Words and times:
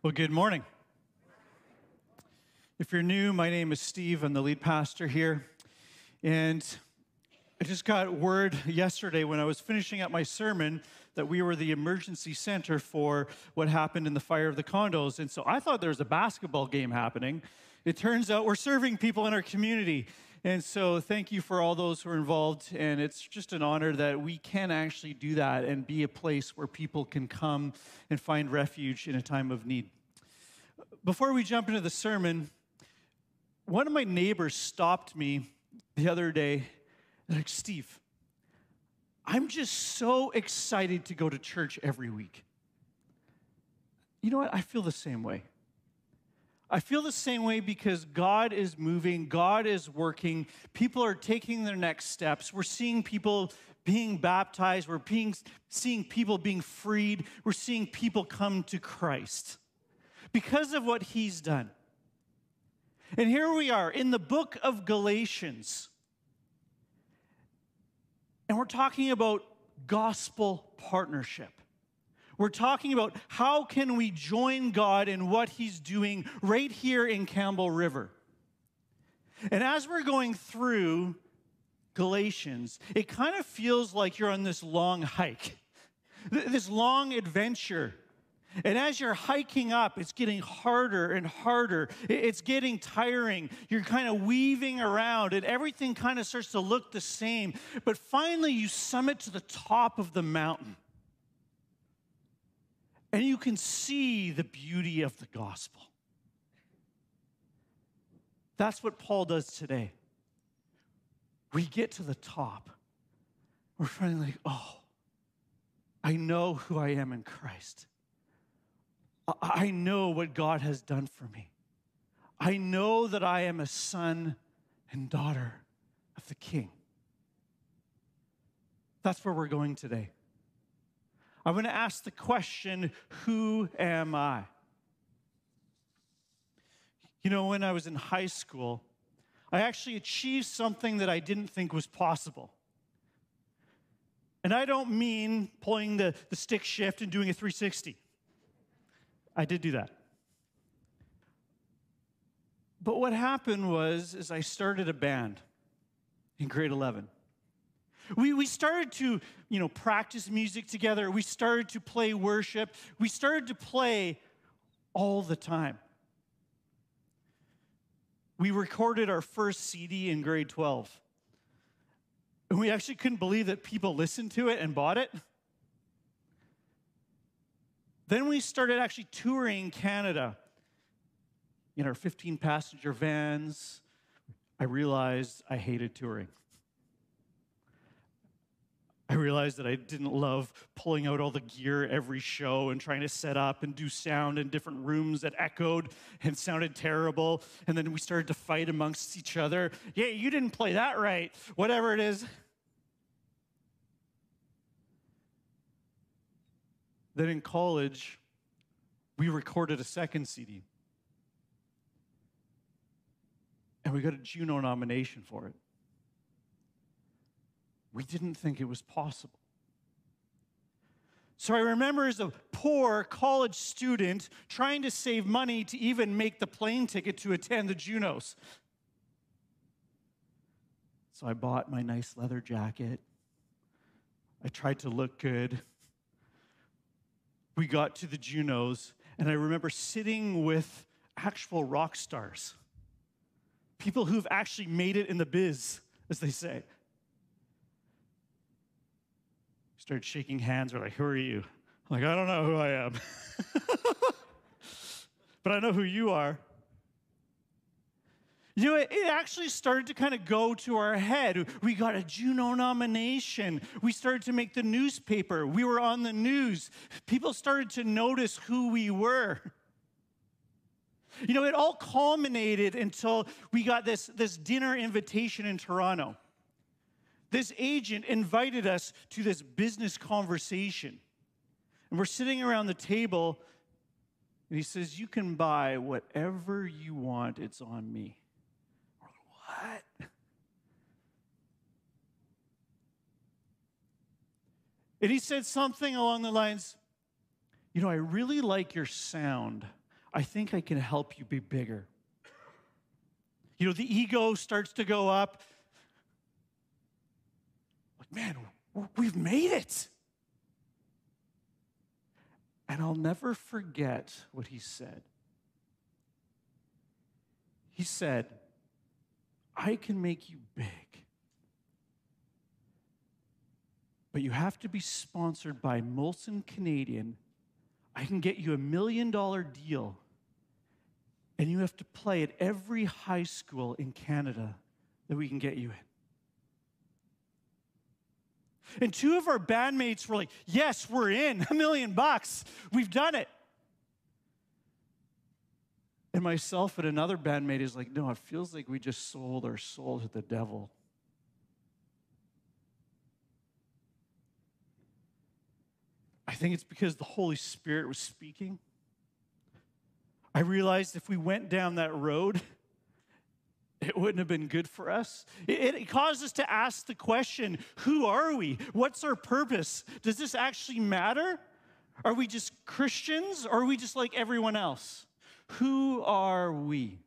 Well, 0.00 0.12
good 0.12 0.30
morning. 0.30 0.62
If 2.78 2.92
you're 2.92 3.02
new, 3.02 3.32
my 3.32 3.50
name 3.50 3.72
is 3.72 3.80
Steve. 3.80 4.22
I'm 4.22 4.32
the 4.32 4.40
lead 4.40 4.60
pastor 4.60 5.08
here. 5.08 5.44
And 6.22 6.64
I 7.60 7.64
just 7.64 7.84
got 7.84 8.12
word 8.12 8.56
yesterday 8.64 9.24
when 9.24 9.40
I 9.40 9.44
was 9.44 9.58
finishing 9.58 10.00
up 10.00 10.12
my 10.12 10.22
sermon 10.22 10.82
that 11.16 11.26
we 11.26 11.42
were 11.42 11.56
the 11.56 11.72
emergency 11.72 12.32
center 12.32 12.78
for 12.78 13.26
what 13.54 13.68
happened 13.68 14.06
in 14.06 14.14
the 14.14 14.20
fire 14.20 14.46
of 14.46 14.54
the 14.54 14.62
condos. 14.62 15.18
And 15.18 15.28
so 15.28 15.42
I 15.44 15.58
thought 15.58 15.80
there 15.80 15.88
was 15.88 15.98
a 15.98 16.04
basketball 16.04 16.68
game 16.68 16.92
happening. 16.92 17.42
It 17.84 17.96
turns 17.96 18.30
out 18.30 18.44
we're 18.44 18.54
serving 18.54 18.98
people 18.98 19.26
in 19.26 19.34
our 19.34 19.42
community. 19.42 20.06
And 20.44 20.62
so 20.62 21.00
thank 21.00 21.32
you 21.32 21.40
for 21.40 21.60
all 21.60 21.74
those 21.74 22.02
who 22.02 22.10
are 22.10 22.16
involved. 22.16 22.74
And 22.76 23.00
it's 23.00 23.20
just 23.20 23.52
an 23.52 23.62
honor 23.62 23.92
that 23.94 24.20
we 24.20 24.38
can 24.38 24.70
actually 24.70 25.14
do 25.14 25.34
that 25.34 25.64
and 25.64 25.86
be 25.86 26.04
a 26.04 26.08
place 26.08 26.56
where 26.56 26.66
people 26.66 27.04
can 27.04 27.26
come 27.26 27.72
and 28.08 28.20
find 28.20 28.50
refuge 28.50 29.08
in 29.08 29.14
a 29.14 29.22
time 29.22 29.50
of 29.50 29.66
need. 29.66 29.90
Before 31.04 31.32
we 31.32 31.42
jump 31.42 31.68
into 31.68 31.80
the 31.80 31.90
sermon, 31.90 32.50
one 33.66 33.86
of 33.86 33.92
my 33.92 34.04
neighbors 34.04 34.54
stopped 34.54 35.16
me 35.16 35.50
the 35.96 36.08
other 36.08 36.30
day, 36.30 36.64
like, 37.28 37.48
Steve, 37.48 37.98
I'm 39.26 39.48
just 39.48 39.72
so 39.72 40.30
excited 40.30 41.04
to 41.06 41.14
go 41.14 41.28
to 41.28 41.38
church 41.38 41.78
every 41.82 42.10
week. 42.10 42.44
You 44.22 44.30
know 44.30 44.38
what? 44.38 44.54
I 44.54 44.60
feel 44.60 44.82
the 44.82 44.92
same 44.92 45.22
way. 45.22 45.42
I 46.70 46.80
feel 46.80 47.00
the 47.00 47.12
same 47.12 47.44
way 47.44 47.60
because 47.60 48.04
God 48.04 48.52
is 48.52 48.78
moving, 48.78 49.28
God 49.28 49.66
is 49.66 49.88
working, 49.88 50.46
people 50.74 51.02
are 51.02 51.14
taking 51.14 51.64
their 51.64 51.76
next 51.76 52.10
steps. 52.10 52.52
We're 52.52 52.62
seeing 52.62 53.02
people 53.02 53.52
being 53.84 54.18
baptized, 54.18 54.86
we're 54.86 54.98
being, 54.98 55.34
seeing 55.70 56.04
people 56.04 56.36
being 56.36 56.60
freed, 56.60 57.24
we're 57.42 57.52
seeing 57.52 57.86
people 57.86 58.22
come 58.22 58.64
to 58.64 58.78
Christ 58.78 59.56
because 60.32 60.74
of 60.74 60.84
what 60.84 61.02
He's 61.02 61.40
done. 61.40 61.70
And 63.16 63.30
here 63.30 63.50
we 63.50 63.70
are 63.70 63.90
in 63.90 64.10
the 64.10 64.18
book 64.18 64.58
of 64.62 64.84
Galatians, 64.84 65.88
and 68.46 68.58
we're 68.58 68.66
talking 68.66 69.10
about 69.10 69.42
gospel 69.86 70.70
partnership. 70.76 71.50
We're 72.38 72.50
talking 72.50 72.92
about 72.92 73.16
how 73.26 73.64
can 73.64 73.96
we 73.96 74.12
join 74.12 74.70
God 74.70 75.08
in 75.08 75.28
what 75.28 75.48
he's 75.48 75.80
doing 75.80 76.24
right 76.40 76.70
here 76.70 77.04
in 77.04 77.26
Campbell 77.26 77.70
River. 77.70 78.10
And 79.50 79.62
as 79.62 79.88
we're 79.88 80.04
going 80.04 80.34
through 80.34 81.16
Galatians, 81.94 82.78
it 82.94 83.08
kind 83.08 83.36
of 83.36 83.44
feels 83.44 83.92
like 83.92 84.20
you're 84.20 84.30
on 84.30 84.44
this 84.44 84.62
long 84.62 85.02
hike, 85.02 85.58
this 86.30 86.68
long 86.68 87.12
adventure. 87.12 87.94
And 88.64 88.78
as 88.78 88.98
you're 88.98 89.14
hiking 89.14 89.72
up, 89.72 89.98
it's 89.98 90.12
getting 90.12 90.40
harder 90.40 91.12
and 91.12 91.26
harder. 91.26 91.88
It's 92.08 92.40
getting 92.40 92.78
tiring. 92.78 93.50
You're 93.68 93.82
kind 93.82 94.08
of 94.08 94.22
weaving 94.22 94.80
around, 94.80 95.34
and 95.34 95.44
everything 95.44 95.94
kind 95.94 96.18
of 96.18 96.26
starts 96.26 96.52
to 96.52 96.60
look 96.60 96.92
the 96.92 97.00
same. 97.00 97.54
But 97.84 97.98
finally, 97.98 98.52
you 98.52 98.68
summit 98.68 99.18
to 99.20 99.30
the 99.30 99.40
top 99.40 99.98
of 99.98 100.12
the 100.12 100.22
mountain 100.22 100.76
and 103.18 103.26
you 103.26 103.36
can 103.36 103.56
see 103.56 104.30
the 104.30 104.44
beauty 104.44 105.02
of 105.02 105.18
the 105.18 105.26
gospel. 105.36 105.80
That's 108.58 108.80
what 108.80 108.96
Paul 108.96 109.24
does 109.24 109.48
today. 109.48 109.90
We 111.52 111.64
get 111.64 111.90
to 111.92 112.04
the 112.04 112.14
top. 112.14 112.70
We're 113.76 113.86
finally 113.86 114.26
like, 114.26 114.38
oh, 114.44 114.76
I 116.04 116.12
know 116.12 116.54
who 116.54 116.78
I 116.78 116.90
am 116.90 117.12
in 117.12 117.24
Christ. 117.24 117.88
I 119.42 119.72
know 119.72 120.10
what 120.10 120.32
God 120.32 120.60
has 120.60 120.80
done 120.80 121.08
for 121.08 121.24
me. 121.24 121.50
I 122.38 122.56
know 122.56 123.08
that 123.08 123.24
I 123.24 123.40
am 123.40 123.58
a 123.58 123.66
son 123.66 124.36
and 124.92 125.10
daughter 125.10 125.54
of 126.16 126.24
the 126.28 126.36
King. 126.36 126.70
That's 129.02 129.24
where 129.24 129.34
we're 129.34 129.48
going 129.48 129.74
today. 129.74 130.10
I'm 131.48 131.54
going 131.54 131.64
to 131.64 131.74
ask 131.74 132.04
the 132.04 132.10
question 132.10 132.92
Who 133.24 133.70
am 133.78 134.14
I? 134.14 134.42
You 137.24 137.30
know, 137.30 137.46
when 137.46 137.64
I 137.64 137.72
was 137.72 137.86
in 137.86 137.94
high 137.94 138.26
school, 138.26 138.82
I 139.50 139.62
actually 139.62 139.96
achieved 139.96 140.44
something 140.44 140.98
that 140.98 141.08
I 141.08 141.20
didn't 141.20 141.48
think 141.48 141.72
was 141.72 141.86
possible. 141.86 142.52
And 144.44 144.52
I 144.52 144.66
don't 144.66 144.90
mean 144.90 145.50
pulling 145.62 145.96
the, 145.96 146.14
the 146.28 146.36
stick 146.36 146.64
shift 146.64 147.00
and 147.00 147.10
doing 147.10 147.30
a 147.30 147.32
360. 147.32 147.96
I 149.34 149.46
did 149.46 149.62
do 149.62 149.70
that. 149.70 149.88
But 152.82 153.00
what 153.00 153.14
happened 153.14 153.72
was 153.72 154.14
is 154.14 154.30
I 154.30 154.40
started 154.40 154.90
a 154.90 154.94
band 154.94 155.40
in 156.38 156.48
grade 156.48 156.72
11. 156.72 157.08
We, 158.16 158.32
we 158.32 158.46
started 158.46 158.92
to, 158.92 159.20
you 159.48 159.58
know, 159.58 159.68
practice 159.68 160.30
music 160.30 160.66
together. 160.66 161.10
We 161.10 161.22
started 161.22 161.68
to 161.70 161.80
play 161.80 162.14
worship. 162.14 162.74
We 162.98 163.08
started 163.08 163.48
to 163.48 163.54
play 163.54 164.20
all 164.94 165.22
the 165.22 165.36
time. 165.36 165.78
We 168.38 168.50
recorded 168.50 169.10
our 169.10 169.20
first 169.20 169.66
CD 169.66 170.10
in 170.10 170.22
grade 170.22 170.48
12. 170.48 171.00
And 172.50 172.58
we 172.58 172.70
actually 172.70 172.94
couldn't 172.94 173.18
believe 173.18 173.46
that 173.46 173.62
people 173.62 173.94
listened 173.94 174.30
to 174.32 174.48
it 174.48 174.58
and 174.60 174.74
bought 174.74 174.96
it. 174.96 175.12
Then 178.06 178.28
we 178.28 178.40
started 178.40 178.78
actually 178.78 179.08
touring 179.12 179.70
Canada 179.70 180.38
in 181.76 181.86
our 181.86 181.94
15 181.94 182.38
passenger 182.38 182.92
vans. 182.92 183.82
I 184.58 184.64
realized 184.64 185.42
I 185.50 185.58
hated 185.58 185.94
touring. 185.94 186.28
I 189.10 189.14
realized 189.14 189.56
that 189.56 189.66
I 189.66 189.74
didn't 189.74 190.12
love 190.12 190.52
pulling 190.74 191.06
out 191.06 191.18
all 191.18 191.30
the 191.30 191.40
gear 191.40 191.86
every 191.86 192.20
show 192.20 192.68
and 192.68 192.78
trying 192.78 193.00
to 193.00 193.08
set 193.08 193.38
up 193.38 193.62
and 193.62 193.74
do 193.74 193.88
sound 193.88 194.38
in 194.38 194.50
different 194.50 194.84
rooms 194.84 195.22
that 195.22 195.32
echoed 195.38 195.88
and 196.22 196.36
sounded 196.36 196.74
terrible. 196.74 197.42
And 197.66 197.76
then 197.76 197.90
we 197.90 198.00
started 198.00 198.26
to 198.28 198.34
fight 198.34 198.68
amongst 198.68 199.16
each 199.16 199.38
other. 199.38 199.70
Yeah, 199.94 200.06
you 200.06 200.30
didn't 200.30 200.50
play 200.50 200.74
that 200.74 200.98
right, 200.98 201.32
whatever 201.56 201.94
it 201.94 202.00
is. 202.00 202.26
Then 207.14 207.30
in 207.30 207.40
college, 207.40 208.18
we 209.16 209.30
recorded 209.30 209.80
a 209.80 209.84
second 209.84 210.28
CD. 210.28 210.64
And 213.86 213.94
we 213.94 214.02
got 214.02 214.12
a 214.12 214.18
Juno 214.18 214.60
nomination 214.60 215.22
for 215.22 215.46
it. 215.46 215.54
We 217.92 218.04
didn't 218.04 218.34
think 218.34 218.60
it 218.60 218.66
was 218.66 218.82
possible. 218.82 219.38
So 221.36 221.54
I 221.54 221.60
remember 221.60 222.06
as 222.06 222.18
a 222.18 222.32
poor 222.50 223.04
college 223.04 223.54
student 223.54 224.28
trying 224.48 224.82
to 224.82 224.90
save 224.90 225.24
money 225.24 225.62
to 225.64 225.78
even 225.78 226.16
make 226.16 226.40
the 226.40 226.48
plane 226.48 226.88
ticket 226.88 227.16
to 227.18 227.32
attend 227.32 227.68
the 227.68 227.76
Junos. 227.76 228.34
So 231.12 231.28
I 231.28 231.34
bought 231.34 231.70
my 231.70 231.82
nice 231.82 232.16
leather 232.16 232.40
jacket. 232.40 233.00
I 234.44 234.48
tried 234.48 234.80
to 234.80 234.88
look 234.88 235.18
good. 235.18 235.60
We 237.56 237.66
got 237.66 237.96
to 237.96 238.06
the 238.06 238.18
Junos, 238.18 238.92
and 239.18 239.28
I 239.28 239.32
remember 239.32 239.70
sitting 239.70 240.44
with 240.44 240.84
actual 241.16 241.64
rock 241.64 241.96
stars, 241.96 242.54
people 243.78 244.06
who've 244.06 244.26
actually 244.30 244.68
made 244.68 244.96
it 244.96 245.08
in 245.08 245.18
the 245.18 245.26
biz, 245.26 245.80
as 246.08 246.20
they 246.20 246.30
say. 246.30 246.62
Started 249.88 250.04
shaking 250.04 250.38
hands. 250.38 250.74
We're 250.74 250.80
like, 250.80 250.92
Who 250.92 251.04
are 251.04 251.16
you? 251.16 251.42
I'm 251.90 251.96
like, 251.96 252.04
I 252.04 252.14
don't 252.14 252.26
know 252.26 252.44
who 252.44 252.56
I 252.56 252.68
am. 252.72 252.92
but 255.42 255.52
I 255.52 255.60
know 255.60 255.72
who 255.72 255.82
you 255.82 256.10
are. 256.10 256.38
You 258.54 258.64
know, 258.64 258.76
it 258.76 259.06
actually 259.06 259.48
started 259.48 259.86
to 259.86 259.94
kind 259.94 260.12
of 260.12 260.26
go 260.26 260.52
to 260.56 260.76
our 260.76 260.94
head. 260.94 261.48
We 261.62 261.72
got 261.74 261.96
a 261.96 262.02
Juno 262.02 262.52
nomination. 262.52 263.62
We 263.80 263.92
started 263.92 264.20
to 264.24 264.34
make 264.34 264.52
the 264.52 264.62
newspaper. 264.62 265.46
We 265.46 265.64
were 265.64 265.80
on 265.80 266.02
the 266.02 266.12
news. 266.12 266.68
People 267.06 267.32
started 267.32 267.70
to 267.70 267.84
notice 267.84 268.36
who 268.36 268.70
we 268.70 268.90
were. 268.90 269.40
You 271.26 271.32
know, 271.32 271.44
it 271.44 271.54
all 271.54 271.76
culminated 271.76 272.74
until 272.74 273.26
we 273.54 273.62
got 273.62 273.86
this, 273.86 274.08
this 274.14 274.36
dinner 274.36 274.76
invitation 274.76 275.46
in 275.46 275.56
Toronto. 275.56 276.14
This 277.30 277.52
agent 277.58 278.04
invited 278.06 278.66
us 278.66 278.92
to 279.10 279.22
this 279.22 279.42
business 279.42 279.98
conversation. 279.98 280.98
And 281.90 281.98
we're 281.98 282.06
sitting 282.06 282.42
around 282.42 282.66
the 282.66 282.74
table, 282.74 283.38
and 284.48 284.56
he 284.56 284.62
says, 284.62 284.98
You 284.98 285.06
can 285.06 285.34
buy 285.34 285.78
whatever 285.78 286.66
you 286.66 286.94
want, 286.94 287.38
it's 287.38 287.60
on 287.60 287.92
me. 287.92 288.16
We're 289.00 289.08
like, 289.08 289.84
What? 289.98 290.08
And 295.00 295.10
he 295.12 295.18
said 295.18 295.46
something 295.46 295.94
along 295.94 296.22
the 296.22 296.32
lines, 296.32 296.76
You 297.72 297.82
know, 297.82 297.90
I 297.90 297.94
really 297.94 298.40
like 298.40 298.74
your 298.74 298.86
sound. 298.86 299.66
I 300.12 300.22
think 300.22 300.54
I 300.54 300.60
can 300.60 300.78
help 300.78 301.18
you 301.18 301.24
be 301.24 301.38
bigger. 301.38 301.86
You 303.58 303.66
know, 303.66 303.72
the 303.72 303.94
ego 303.94 304.34
starts 304.34 304.72
to 304.74 304.84
go 304.84 305.08
up. 305.08 305.42
Man, 308.10 308.36
we've 308.96 309.16
made 309.16 309.52
it. 309.52 309.88
And 312.68 312.82
I'll 312.82 312.94
never 312.94 313.34
forget 313.34 314.14
what 314.32 314.48
he 314.48 314.58
said. 314.58 315.02
He 317.72 317.84
said, 317.84 318.26
I 319.56 319.76
can 319.76 320.00
make 320.02 320.30
you 320.30 320.36
big, 320.54 321.04
but 324.12 324.20
you 324.20 324.30
have 324.30 324.58
to 324.60 324.68
be 324.68 324.80
sponsored 324.80 325.62
by 325.62 325.80
Molson 325.80 326.46
Canadian. 326.46 327.16
I 327.94 328.04
can 328.04 328.20
get 328.20 328.36
you 328.36 328.52
a 328.52 328.58
million 328.58 329.10
dollar 329.10 329.42
deal, 329.42 329.96
and 331.38 331.50
you 331.50 331.60
have 331.60 331.76
to 331.78 331.84
play 331.84 332.22
at 332.22 332.32
every 332.38 332.84
high 332.84 333.22
school 333.22 333.74
in 333.74 333.92
Canada 333.92 334.56
that 335.08 335.16
we 335.16 335.28
can 335.28 335.38
get 335.38 335.56
you 335.56 335.70
in. 335.70 335.87
And 338.80 338.92
two 338.92 339.16
of 339.16 339.28
our 339.28 339.38
bandmates 339.38 340.08
were 340.08 340.16
like, 340.16 340.30
Yes, 340.46 340.88
we're 340.88 341.10
in, 341.10 341.46
a 341.50 341.54
million 341.54 341.92
bucks. 341.92 342.44
We've 342.72 342.90
done 342.90 343.14
it. 343.14 343.28
And 346.14 346.22
myself 346.22 346.78
and 346.78 346.88
another 346.88 347.16
bandmate 347.16 347.60
is 347.60 347.76
like, 347.76 347.90
No, 347.90 348.10
it 348.10 348.18
feels 348.18 348.54
like 348.54 348.68
we 348.68 348.78
just 348.78 349.10
sold 349.10 349.44
our 349.44 349.56
soul 349.56 350.00
to 350.00 350.08
the 350.08 350.22
devil. 350.22 350.70
I 356.26 356.32
think 356.32 356.52
it's 356.52 356.64
because 356.64 356.96
the 356.96 357.04
Holy 357.04 357.36
Spirit 357.36 357.88
was 357.88 357.98
speaking. 357.98 358.58
I 360.34 360.40
realized 360.40 360.94
if 360.94 361.08
we 361.08 361.16
went 361.16 361.48
down 361.48 361.76
that 361.76 361.94
road, 361.94 362.40
it 363.80 363.96
wouldn't 363.96 364.18
have 364.18 364.28
been 364.28 364.48
good 364.48 364.68
for 364.68 364.90
us. 364.90 365.24
It, 365.46 365.74
it, 365.74 365.88
caused 365.88 366.22
us 366.24 366.32
to 366.32 366.50
ask 366.50 366.86
the 366.86 366.94
question 366.94 367.58
who 367.80 368.06
are 368.06 368.34
we? 368.34 368.58
What's 368.72 369.04
our 369.04 369.16
purpose? 369.16 369.84
Does 370.02 370.16
this 370.16 370.34
actually 370.34 370.80
matter? 370.80 371.38
Are 372.04 372.14
we 372.14 372.26
just 372.26 372.52
Christians 372.64 373.46
or 373.46 373.62
are 373.62 373.64
we 373.64 373.76
just 373.76 373.96
like 373.96 374.14
everyone 374.16 374.56
else? 374.56 375.06
Who 375.52 376.02
are 376.02 376.52
we? 376.52 376.98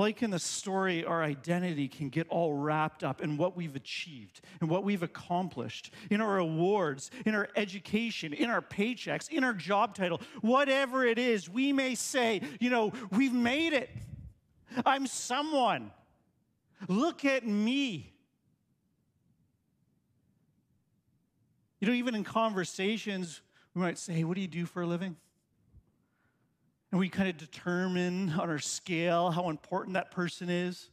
Like 0.00 0.22
in 0.22 0.30
the 0.30 0.38
story, 0.38 1.04
our 1.04 1.22
identity 1.22 1.86
can 1.86 2.08
get 2.08 2.26
all 2.30 2.54
wrapped 2.54 3.04
up 3.04 3.20
in 3.20 3.36
what 3.36 3.54
we've 3.54 3.76
achieved 3.76 4.40
and 4.62 4.70
what 4.70 4.82
we've 4.82 5.02
accomplished, 5.02 5.92
in 6.08 6.22
our 6.22 6.38
awards, 6.38 7.10
in 7.26 7.34
our 7.34 7.50
education, 7.54 8.32
in 8.32 8.48
our 8.48 8.62
paychecks, 8.62 9.28
in 9.28 9.44
our 9.44 9.52
job 9.52 9.94
title, 9.94 10.22
whatever 10.40 11.04
it 11.04 11.18
is, 11.18 11.50
we 11.50 11.74
may 11.74 11.94
say, 11.94 12.40
you 12.60 12.70
know, 12.70 12.94
we've 13.10 13.34
made 13.34 13.74
it. 13.74 13.90
I'm 14.86 15.06
someone. 15.06 15.90
Look 16.88 17.26
at 17.26 17.46
me. 17.46 18.14
You 21.78 21.88
know, 21.88 21.92
even 21.92 22.14
in 22.14 22.24
conversations, 22.24 23.42
we 23.74 23.82
might 23.82 23.98
say, 23.98 24.24
What 24.24 24.36
do 24.36 24.40
you 24.40 24.48
do 24.48 24.64
for 24.64 24.80
a 24.80 24.86
living? 24.86 25.16
And 26.90 26.98
we 26.98 27.08
kind 27.08 27.28
of 27.28 27.36
determine 27.36 28.30
on 28.30 28.50
our 28.50 28.58
scale 28.58 29.30
how 29.30 29.48
important 29.48 29.94
that 29.94 30.10
person 30.10 30.50
is? 30.50 30.90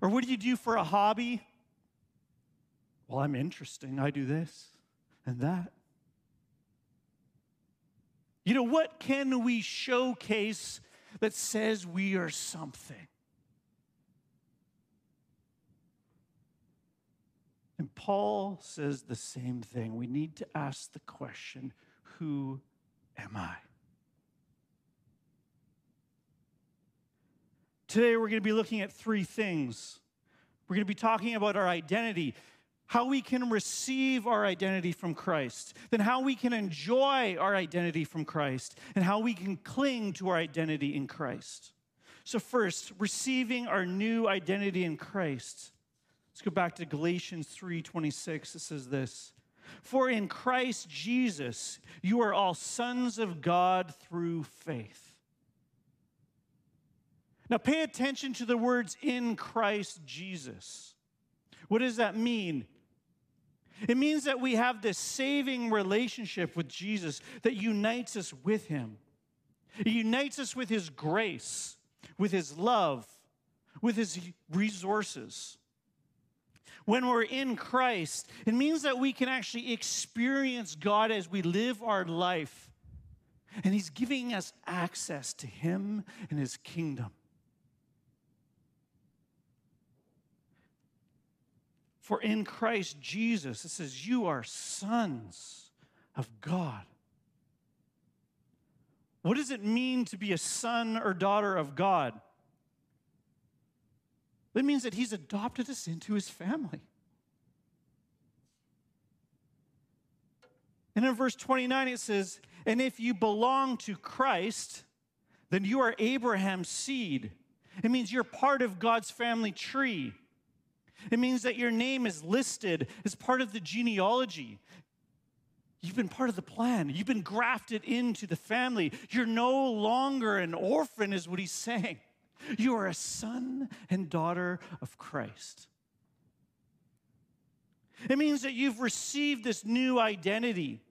Or 0.00 0.08
what 0.08 0.24
do 0.24 0.30
you 0.30 0.36
do 0.36 0.56
for 0.56 0.76
a 0.76 0.84
hobby? 0.84 1.42
Well, 3.08 3.20
I'm 3.20 3.34
interesting. 3.34 3.98
I 3.98 4.10
do 4.10 4.24
this 4.24 4.68
and 5.24 5.40
that. 5.40 5.72
You 8.44 8.54
know, 8.54 8.62
what 8.62 8.98
can 8.98 9.44
we 9.44 9.60
showcase 9.60 10.80
that 11.20 11.34
says 11.34 11.86
we 11.86 12.14
are 12.16 12.30
something? 12.30 13.08
And 17.78 17.94
Paul 17.94 18.58
says 18.62 19.02
the 19.02 19.16
same 19.16 19.60
thing. 19.60 19.96
We 19.96 20.06
need 20.06 20.36
to 20.36 20.46
ask 20.54 20.92
the 20.92 21.00
question 21.00 21.72
who 22.18 22.60
am 23.18 23.36
I? 23.36 23.56
Today, 27.96 28.18
we're 28.18 28.28
going 28.28 28.42
to 28.42 28.42
be 28.42 28.52
looking 28.52 28.82
at 28.82 28.92
three 28.92 29.24
things. 29.24 30.00
We're 30.68 30.76
going 30.76 30.84
to 30.84 30.86
be 30.86 30.92
talking 30.92 31.34
about 31.34 31.56
our 31.56 31.66
identity, 31.66 32.34
how 32.84 33.06
we 33.06 33.22
can 33.22 33.48
receive 33.48 34.26
our 34.26 34.44
identity 34.44 34.92
from 34.92 35.14
Christ, 35.14 35.72
then 35.88 36.00
how 36.00 36.20
we 36.20 36.34
can 36.34 36.52
enjoy 36.52 37.38
our 37.40 37.56
identity 37.56 38.04
from 38.04 38.26
Christ, 38.26 38.78
and 38.94 39.02
how 39.02 39.20
we 39.20 39.32
can 39.32 39.56
cling 39.56 40.12
to 40.12 40.28
our 40.28 40.36
identity 40.36 40.94
in 40.94 41.06
Christ. 41.06 41.72
So, 42.24 42.38
first, 42.38 42.92
receiving 42.98 43.66
our 43.66 43.86
new 43.86 44.28
identity 44.28 44.84
in 44.84 44.98
Christ. 44.98 45.72
Let's 46.34 46.42
go 46.42 46.50
back 46.50 46.74
to 46.74 46.84
Galatians 46.84 47.48
3:26. 47.48 48.54
It 48.54 48.60
says 48.60 48.90
this: 48.90 49.32
"For 49.80 50.10
in 50.10 50.28
Christ 50.28 50.90
Jesus 50.90 51.78
you 52.02 52.20
are 52.20 52.34
all 52.34 52.52
sons 52.52 53.18
of 53.18 53.40
God 53.40 53.94
through 53.94 54.42
faith." 54.42 55.05
Now, 57.48 57.58
pay 57.58 57.82
attention 57.82 58.32
to 58.34 58.44
the 58.44 58.56
words 58.56 58.96
in 59.02 59.36
Christ 59.36 60.00
Jesus. 60.04 60.94
What 61.68 61.78
does 61.78 61.96
that 61.96 62.16
mean? 62.16 62.66
It 63.88 63.96
means 63.96 64.24
that 64.24 64.40
we 64.40 64.54
have 64.54 64.82
this 64.82 64.98
saving 64.98 65.70
relationship 65.70 66.56
with 66.56 66.68
Jesus 66.68 67.20
that 67.42 67.54
unites 67.54 68.16
us 68.16 68.32
with 68.32 68.66
Him. 68.66 68.96
It 69.78 69.88
unites 69.88 70.38
us 70.38 70.56
with 70.56 70.68
His 70.68 70.88
grace, 70.88 71.76
with 72.18 72.32
His 72.32 72.56
love, 72.56 73.06
with 73.82 73.96
His 73.96 74.18
resources. 74.50 75.58
When 76.86 77.06
we're 77.06 77.24
in 77.24 77.56
Christ, 77.56 78.30
it 78.46 78.54
means 78.54 78.82
that 78.82 78.98
we 78.98 79.12
can 79.12 79.28
actually 79.28 79.72
experience 79.72 80.74
God 80.74 81.10
as 81.10 81.30
we 81.30 81.42
live 81.42 81.82
our 81.82 82.04
life. 82.04 82.70
And 83.62 83.74
He's 83.74 83.90
giving 83.90 84.32
us 84.32 84.52
access 84.66 85.34
to 85.34 85.46
Him 85.46 86.04
and 86.30 86.38
His 86.38 86.56
kingdom. 86.56 87.10
For 92.06 92.22
in 92.22 92.44
Christ 92.44 93.00
Jesus, 93.00 93.64
it 93.64 93.70
says, 93.70 94.06
You 94.06 94.26
are 94.26 94.44
sons 94.44 95.72
of 96.14 96.28
God. 96.40 96.84
What 99.22 99.36
does 99.36 99.50
it 99.50 99.64
mean 99.64 100.04
to 100.04 100.16
be 100.16 100.32
a 100.32 100.38
son 100.38 100.96
or 101.02 101.12
daughter 101.12 101.56
of 101.56 101.74
God? 101.74 102.14
It 104.54 104.64
means 104.64 104.84
that 104.84 104.94
He's 104.94 105.12
adopted 105.12 105.68
us 105.68 105.88
into 105.88 106.14
His 106.14 106.28
family. 106.28 106.78
And 110.94 111.04
in 111.04 111.12
verse 111.12 111.34
29, 111.34 111.88
it 111.88 111.98
says, 111.98 112.38
And 112.66 112.80
if 112.80 113.00
you 113.00 113.14
belong 113.14 113.78
to 113.78 113.96
Christ, 113.96 114.84
then 115.50 115.64
you 115.64 115.80
are 115.80 115.92
Abraham's 115.98 116.68
seed. 116.68 117.32
It 117.82 117.90
means 117.90 118.12
you're 118.12 118.22
part 118.22 118.62
of 118.62 118.78
God's 118.78 119.10
family 119.10 119.50
tree. 119.50 120.14
It 121.10 121.18
means 121.18 121.42
that 121.42 121.56
your 121.56 121.70
name 121.70 122.06
is 122.06 122.24
listed 122.24 122.88
as 123.04 123.14
part 123.14 123.40
of 123.40 123.52
the 123.52 123.60
genealogy. 123.60 124.58
You've 125.82 125.96
been 125.96 126.08
part 126.08 126.28
of 126.28 126.36
the 126.36 126.42
plan. 126.42 126.90
You've 126.90 127.06
been 127.06 127.22
grafted 127.22 127.84
into 127.84 128.26
the 128.26 128.36
family. 128.36 128.92
You're 129.10 129.26
no 129.26 129.70
longer 129.72 130.38
an 130.38 130.54
orphan, 130.54 131.12
is 131.12 131.28
what 131.28 131.38
he's 131.38 131.52
saying. 131.52 131.98
You 132.58 132.76
are 132.76 132.86
a 132.86 132.94
son 132.94 133.68
and 133.88 134.10
daughter 134.10 134.58
of 134.82 134.98
Christ. 134.98 135.68
It 138.10 138.18
means 138.18 138.42
that 138.42 138.52
you've 138.52 138.80
received 138.80 139.44
this 139.44 139.64
new 139.64 139.98
identity. 139.98 140.82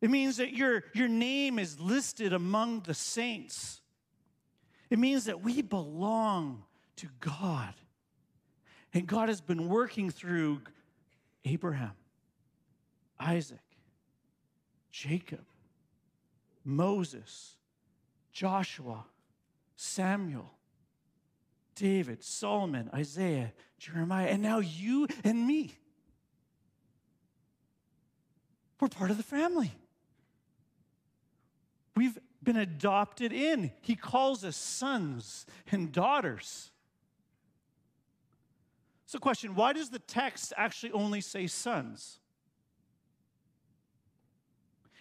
It 0.00 0.10
means 0.10 0.36
that 0.38 0.52
your, 0.52 0.84
your 0.94 1.08
name 1.08 1.58
is 1.58 1.80
listed 1.80 2.32
among 2.32 2.80
the 2.80 2.94
saints. 2.94 3.80
It 4.90 4.98
means 4.98 5.24
that 5.24 5.42
we 5.42 5.62
belong 5.62 6.64
to 6.96 7.08
God. 7.20 7.74
And 8.96 9.06
God 9.06 9.28
has 9.28 9.42
been 9.42 9.68
working 9.68 10.08
through 10.08 10.62
Abraham, 11.44 11.92
Isaac, 13.20 13.60
Jacob, 14.90 15.44
Moses, 16.64 17.56
Joshua, 18.32 19.04
Samuel, 19.76 20.50
David, 21.74 22.24
Solomon, 22.24 22.88
Isaiah, 22.94 23.52
Jeremiah, 23.78 24.28
and 24.28 24.40
now 24.40 24.60
you 24.60 25.08
and 25.24 25.46
me. 25.46 25.76
We're 28.80 28.88
part 28.88 29.10
of 29.10 29.18
the 29.18 29.22
family. 29.22 29.72
We've 31.94 32.18
been 32.42 32.56
adopted 32.56 33.34
in. 33.34 33.72
He 33.82 33.94
calls 33.94 34.42
us 34.42 34.56
sons 34.56 35.44
and 35.70 35.92
daughters. 35.92 36.70
So, 39.06 39.20
question 39.20 39.54
why 39.54 39.72
does 39.72 39.90
the 39.90 40.00
text 40.00 40.52
actually 40.56 40.92
only 40.92 41.20
say 41.20 41.46
sons? 41.46 42.18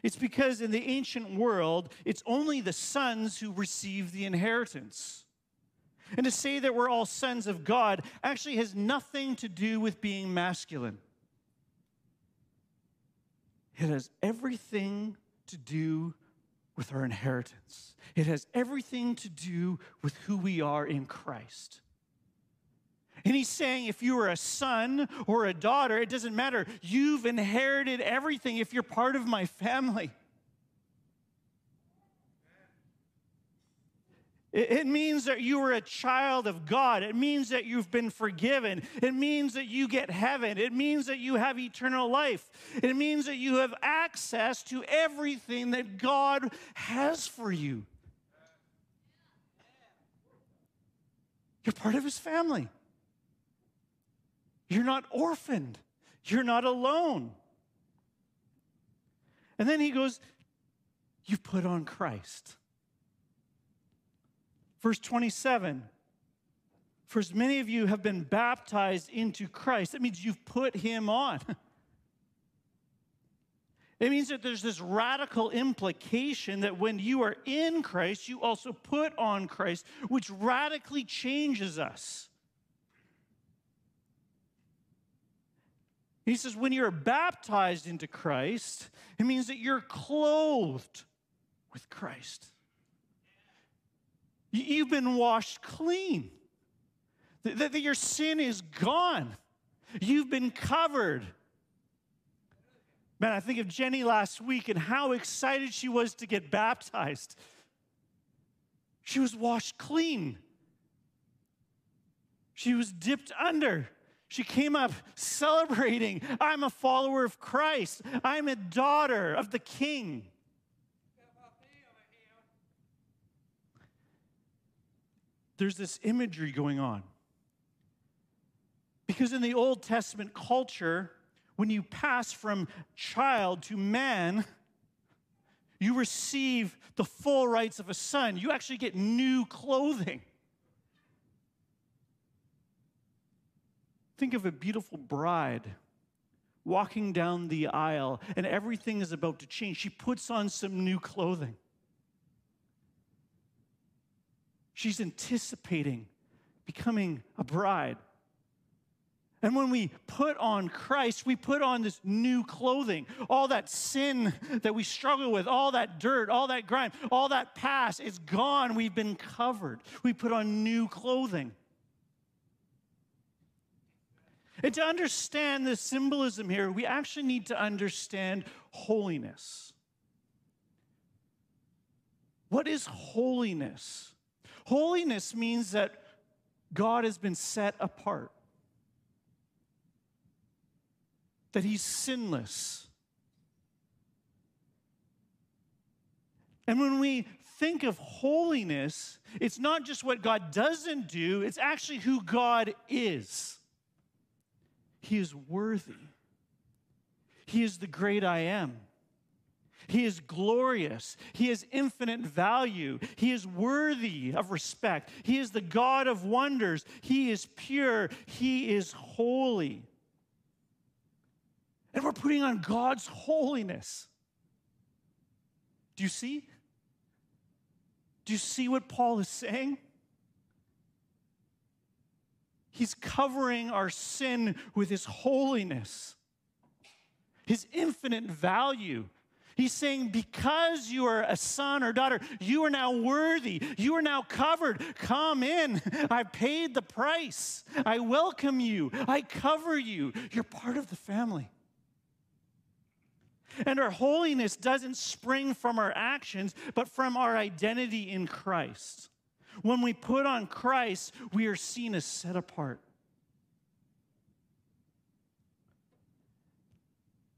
It's 0.03 0.15
because 0.15 0.61
in 0.61 0.69
the 0.69 0.87
ancient 0.87 1.33
world, 1.33 1.91
it's 2.05 2.21
only 2.27 2.61
the 2.61 2.71
sons 2.71 3.39
who 3.39 3.51
receive 3.51 4.11
the 4.11 4.25
inheritance. 4.25 5.25
And 6.15 6.25
to 6.25 6.31
say 6.31 6.59
that 6.59 6.75
we're 6.75 6.87
all 6.87 7.07
sons 7.07 7.47
of 7.47 7.63
God 7.63 8.03
actually 8.23 8.57
has 8.57 8.75
nothing 8.75 9.35
to 9.37 9.49
do 9.49 9.79
with 9.79 10.01
being 10.01 10.31
masculine. 10.31 10.99
It 13.75 13.87
has 13.87 14.11
everything 14.21 15.17
to 15.47 15.57
do 15.57 16.13
with 16.77 16.93
our 16.93 17.03
inheritance, 17.03 17.95
it 18.15 18.27
has 18.27 18.45
everything 18.53 19.15
to 19.15 19.29
do 19.29 19.79
with 20.03 20.15
who 20.27 20.37
we 20.37 20.61
are 20.61 20.85
in 20.85 21.05
Christ. 21.05 21.81
And 23.25 23.35
he's 23.35 23.49
saying 23.49 23.87
if 23.87 24.03
you 24.03 24.19
are 24.19 24.29
a 24.29 24.37
son 24.37 25.09
or 25.25 25.45
a 25.45 25.53
daughter, 25.53 25.97
it 25.97 26.09
doesn't 26.09 26.35
matter. 26.35 26.67
You've 26.81 27.25
inherited 27.25 27.99
everything 27.99 28.57
if 28.57 28.71
you're 28.71 28.83
part 28.83 29.15
of 29.15 29.27
my 29.27 29.45
family. 29.45 30.11
It 34.53 34.87
means 34.87 35.25
that 35.25 35.41
you 35.41 35.59
are 35.63 35.73
a 35.73 35.81
child 35.81 36.47
of 36.47 36.65
God. 36.65 37.03
It 37.03 37.13
means 37.13 37.49
that 37.49 37.65
you've 37.65 37.91
been 37.91 38.09
forgiven. 38.09 38.83
It 39.01 39.13
means 39.13 39.55
that 39.55 39.65
you 39.65 39.89
get 39.89 40.09
heaven. 40.09 40.57
It 40.57 40.71
means 40.71 41.07
that 41.07 41.17
you 41.17 41.35
have 41.35 41.59
eternal 41.59 42.09
life. 42.09 42.49
It 42.81 42.95
means 42.95 43.25
that 43.25 43.35
you 43.35 43.57
have 43.57 43.73
access 43.81 44.63
to 44.63 44.81
everything 44.87 45.71
that 45.71 45.97
God 45.97 46.53
has 46.75 47.27
for 47.27 47.51
you. 47.51 47.83
You're 51.65 51.73
part 51.73 51.95
of 51.95 52.05
his 52.05 52.17
family. 52.17 52.69
You're 54.69 54.83
not 54.83 55.05
orphaned. 55.11 55.79
You're 56.25 56.43
not 56.43 56.63
alone. 56.63 57.31
And 59.57 59.69
then 59.69 59.79
he 59.79 59.91
goes, 59.91 60.19
You 61.25 61.37
put 61.37 61.65
on 61.65 61.85
Christ. 61.85 62.55
Verse 64.81 64.99
27 64.99 65.83
For 67.07 67.19
as 67.19 67.33
many 67.33 67.59
of 67.59 67.69
you 67.69 67.85
have 67.85 68.01
been 68.01 68.23
baptized 68.23 69.09
into 69.09 69.47
Christ, 69.47 69.93
that 69.93 70.01
means 70.01 70.23
you've 70.23 70.43
put 70.45 70.75
him 70.75 71.09
on. 71.09 71.39
It 73.97 74.09
means 74.09 74.27
that 74.27 74.41
there's 74.43 74.61
this 74.61 74.81
radical 74.81 75.51
implication 75.51 76.59
that 76.61 76.77
when 76.77 76.99
you 76.99 77.21
are 77.23 77.37
in 77.45 77.81
Christ, 77.81 78.27
you 78.27 78.41
also 78.41 78.73
put 78.73 79.17
on 79.17 79.47
Christ, 79.47 79.85
which 80.09 80.29
radically 80.29 81.05
changes 81.05 81.79
us. 81.79 82.29
He 86.25 86.35
says, 86.35 86.55
when 86.55 86.71
you're 86.71 86.89
baptized 86.89 87.85
into 87.85 88.07
Christ, 88.07 88.89
it 89.19 89.25
means 89.25 89.47
that 89.47 89.57
you're 89.57 89.81
clothed 89.81 91.03
with 91.71 91.87
Christ. 91.89 92.47
You've 94.51 94.89
been 94.89 95.15
washed 95.17 95.61
clean, 95.61 96.31
that, 97.43 97.79
your 97.79 97.93
sin 97.93 98.39
is 98.39 98.61
gone. 98.61 99.35
You've 100.01 100.29
been 100.29 100.49
covered. 100.49 101.27
Man, 103.19 103.31
I 103.31 103.39
think 103.39 103.59
of 103.59 103.67
Jenny 103.67 104.03
last 104.03 104.41
week 104.41 104.67
and 104.67 104.79
how 104.79 105.11
excited 105.11 105.73
she 105.73 105.87
was 105.87 106.15
to 106.15 106.25
get 106.25 106.49
baptized. 106.49 107.35
She 109.03 109.19
was 109.19 109.35
washed 109.35 109.77
clean. 109.77 110.39
She 112.53 112.73
was 112.73 112.91
dipped 112.91 113.31
under. 113.39 113.89
She 114.35 114.43
came 114.43 114.75
up 114.75 114.91
celebrating, 115.15 116.21
I'm 116.41 116.65
a 116.65 116.69
follower 116.69 117.23
of 117.23 117.39
Christ. 117.39 118.01
I'm 118.21 118.49
a 118.49 118.57
daughter 118.57 119.33
of 119.33 119.49
the 119.49 119.59
King. 119.59 120.23
There's 125.55 125.77
this 125.77 126.01
imagery 126.03 126.51
going 126.51 126.79
on. 126.79 127.03
Because 129.07 129.31
in 129.31 129.41
the 129.41 129.53
Old 129.53 129.81
Testament 129.83 130.33
culture, 130.33 131.11
when 131.55 131.69
you 131.69 131.81
pass 131.81 132.33
from 132.33 132.67
child 132.93 133.63
to 133.63 133.77
man, 133.77 134.43
you 135.79 135.97
receive 135.97 136.77
the 136.97 137.05
full 137.05 137.47
rights 137.47 137.79
of 137.79 137.89
a 137.89 137.93
son. 137.93 138.35
You 138.35 138.51
actually 138.51 138.79
get 138.79 138.95
new 138.95 139.45
clothing. 139.45 140.19
Think 144.17 144.33
of 144.33 144.45
a 144.45 144.51
beautiful 144.51 144.97
bride 144.97 145.75
walking 146.63 147.13
down 147.13 147.47
the 147.47 147.67
aisle, 147.67 148.21
and 148.35 148.45
everything 148.45 149.01
is 149.01 149.11
about 149.11 149.39
to 149.39 149.47
change. 149.47 149.77
She 149.77 149.89
puts 149.89 150.31
on 150.31 150.49
some 150.49 150.83
new 150.83 150.99
clothing. 150.99 151.55
She's 154.73 154.99
anticipating 154.99 156.07
becoming 156.65 157.23
a 157.37 157.43
bride. 157.43 157.97
And 159.41 159.55
when 159.55 159.69
we 159.69 159.91
put 160.07 160.37
on 160.37 160.69
Christ, 160.69 161.25
we 161.25 161.35
put 161.35 161.61
on 161.61 161.83
this 161.83 162.01
new 162.03 162.43
clothing. 162.43 163.05
All 163.29 163.49
that 163.49 163.69
sin 163.69 164.33
that 164.63 164.73
we 164.73 164.81
struggle 164.81 165.31
with, 165.31 165.45
all 165.47 165.71
that 165.73 165.99
dirt, 165.99 166.29
all 166.31 166.47
that 166.47 166.65
grime, 166.65 166.91
all 167.11 167.29
that 167.29 167.53
past 167.53 167.99
is 167.99 168.17
gone. 168.17 168.73
We've 168.73 168.95
been 168.95 169.15
covered. 169.15 169.81
We 170.01 170.13
put 170.13 170.31
on 170.31 170.63
new 170.63 170.87
clothing. 170.87 171.51
And 174.63 174.73
to 174.73 174.81
understand 174.81 175.67
the 175.67 175.75
symbolism 175.75 176.49
here, 176.49 176.71
we 176.71 176.85
actually 176.85 177.23
need 177.23 177.47
to 177.47 177.61
understand 177.61 178.45
holiness. 178.71 179.73
What 182.49 182.67
is 182.67 182.85
holiness? 182.85 184.13
Holiness 184.65 185.35
means 185.35 185.71
that 185.71 186.01
God 186.73 187.03
has 187.03 187.17
been 187.17 187.35
set 187.35 187.75
apart, 187.79 188.31
that 191.51 191.63
He's 191.63 191.81
sinless. 191.81 192.87
And 196.67 196.79
when 196.79 196.99
we 196.99 197.27
think 197.59 197.83
of 197.83 197.97
holiness, 197.99 199.19
it's 199.39 199.59
not 199.59 199.85
just 199.85 200.03
what 200.03 200.21
God 200.21 200.51
doesn't 200.51 201.07
do, 201.07 201.41
it's 201.41 201.57
actually 201.57 201.99
who 201.99 202.23
God 202.23 202.73
is. 202.89 203.59
He 205.05 205.19
is 205.19 205.35
worthy. 205.35 205.93
He 207.45 207.63
is 207.63 207.77
the 207.77 207.87
great 207.87 208.23
I 208.23 208.39
am. 208.39 208.79
He 209.87 210.03
is 210.03 210.19
glorious. 210.19 211.15
He 211.33 211.49
has 211.49 211.63
infinite 211.71 212.21
value. 212.21 212.97
He 213.15 213.31
is 213.31 213.45
worthy 213.45 214.33
of 214.33 214.49
respect. 214.49 215.11
He 215.21 215.37
is 215.37 215.51
the 215.51 215.61
God 215.61 216.07
of 216.07 216.25
wonders. 216.25 216.85
He 217.01 217.29
is 217.29 217.45
pure. 217.45 218.09
He 218.25 218.73
is 218.73 218.93
holy. 218.93 219.83
And 221.93 222.03
we're 222.03 222.11
putting 222.11 222.41
on 222.41 222.61
God's 222.61 223.05
holiness. 223.05 224.07
Do 225.95 226.03
you 226.03 226.09
see? 226.09 226.47
Do 228.25 228.33
you 228.33 228.39
see 228.39 228.67
what 228.67 228.87
Paul 228.87 229.19
is 229.19 229.29
saying? 229.29 229.77
He's 232.75 232.93
covering 232.93 233.71
our 233.71 233.89
sin 233.89 234.57
with 234.75 234.89
His 234.89 235.05
holiness, 235.05 236.17
His 237.45 237.65
infinite 237.71 238.25
value. 238.25 239.05
He's 239.55 239.71
saying, 239.71 240.09
because 240.09 240.89
you 240.89 241.05
are 241.05 241.23
a 241.23 241.37
son 241.37 241.83
or 241.83 241.93
daughter, 241.93 242.19
you 242.41 242.65
are 242.65 242.69
now 242.69 242.91
worthy. 242.91 243.61
You 243.77 243.95
are 243.95 244.01
now 244.01 244.23
covered. 244.23 244.83
Come 244.95 245.41
in. 245.41 245.81
I 246.11 246.23
paid 246.23 246.73
the 246.73 246.81
price. 246.81 247.63
I 247.85 247.99
welcome 247.99 248.59
you. 248.59 248.91
I 249.07 249.21
cover 249.21 249.79
you. 249.79 250.11
You're 250.33 250.43
part 250.43 250.75
of 250.75 250.87
the 250.87 250.97
family. 250.97 251.49
And 253.65 253.79
our 253.79 253.91
holiness 253.91 254.57
doesn't 254.57 254.97
spring 254.97 255.53
from 255.53 255.79
our 255.79 255.93
actions, 255.95 256.53
but 256.73 256.89
from 256.89 257.15
our 257.15 257.37
identity 257.37 258.11
in 258.11 258.27
Christ. 258.27 259.09
When 259.61 259.81
we 259.81 259.93
put 259.93 260.25
on 260.25 260.47
Christ, 260.47 261.13
we 261.33 261.47
are 261.47 261.55
seen 261.55 261.95
as 261.95 262.05
set 262.05 262.35
apart. 262.35 262.79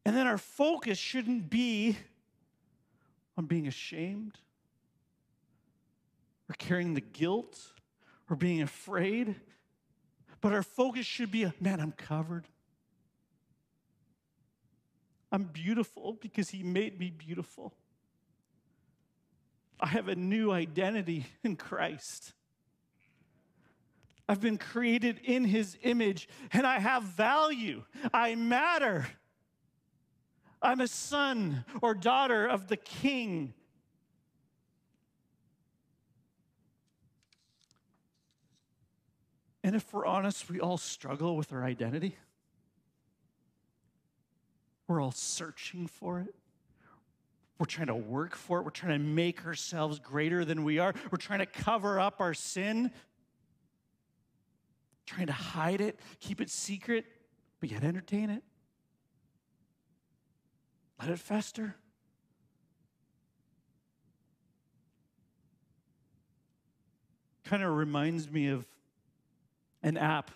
And 0.06 0.16
then 0.16 0.26
our 0.26 0.38
focus 0.38 0.98
shouldn't 0.98 1.50
be 1.50 1.98
on 3.38 3.46
being 3.46 3.68
ashamed 3.68 4.38
or 6.50 6.56
carrying 6.58 6.94
the 6.94 7.02
guilt 7.02 7.60
or 8.30 8.36
being 8.36 8.62
afraid, 8.62 9.36
but 10.42 10.54
our 10.54 10.64
focus 10.64 11.06
should 11.06 11.32
be 11.32 11.52
man, 11.60 11.80
I'm 11.80 11.92
covered. 11.92 12.48
I'm 15.32 15.44
beautiful 15.44 16.18
because 16.22 16.50
He 16.50 16.64
made 16.64 16.98
me 17.00 17.10
beautiful. 17.10 17.74
I 19.80 19.88
have 19.88 20.08
a 20.08 20.16
new 20.16 20.52
identity 20.52 21.26
in 21.44 21.56
Christ. 21.56 22.34
I've 24.30 24.42
been 24.42 24.58
created 24.58 25.20
in 25.24 25.46
his 25.46 25.78
image 25.84 26.28
and 26.52 26.68
I 26.68 26.80
have 26.80 27.04
value. 27.04 27.84
I 28.14 28.36
matter. 28.36 29.08
I'm 30.62 30.82
a 30.82 30.88
son 30.88 31.64
or 31.82 31.94
daughter 31.94 32.46
of 32.46 32.68
the 32.68 32.78
king. 32.78 33.54
And 39.64 39.76
if 39.76 39.94
we're 39.94 40.06
honest, 40.06 40.50
we 40.50 40.60
all 40.60 40.78
struggle 40.78 41.38
with 41.38 41.54
our 41.54 41.64
identity. 41.64 42.18
We're 44.88 45.02
all 45.02 45.12
searching 45.12 45.88
for 45.88 46.20
it. 46.20 46.34
We're 47.60 47.66
trying 47.66 47.88
to 47.88 47.96
work 47.96 48.36
for 48.36 48.60
it. 48.60 48.64
We're 48.64 48.70
trying 48.70 49.00
to 49.00 49.06
make 49.06 49.46
ourselves 49.46 50.00
greater 50.00 50.46
than 50.46 50.64
we 50.64 50.78
are. 50.80 50.94
We're 51.12 51.18
trying 51.18 51.40
to 51.40 51.46
cover 51.46 52.00
up 52.00 52.22
our 52.22 52.34
sin, 52.34 52.92
trying 55.06 55.28
to 55.28 55.34
hide 55.34 55.82
it, 55.82 56.00
keep 56.20 56.40
it 56.40 56.50
secret, 56.50 57.06
but 57.60 57.72
yet 57.72 57.84
entertain 57.84 58.30
it. 58.30 58.44
Let 61.00 61.10
it 61.10 61.20
fester. 61.20 61.76
Kind 67.44 67.64
of 67.64 67.76
reminds 67.76 68.30
me 68.30 68.50
of 68.50 68.68
an 69.82 69.98
app 69.98 70.32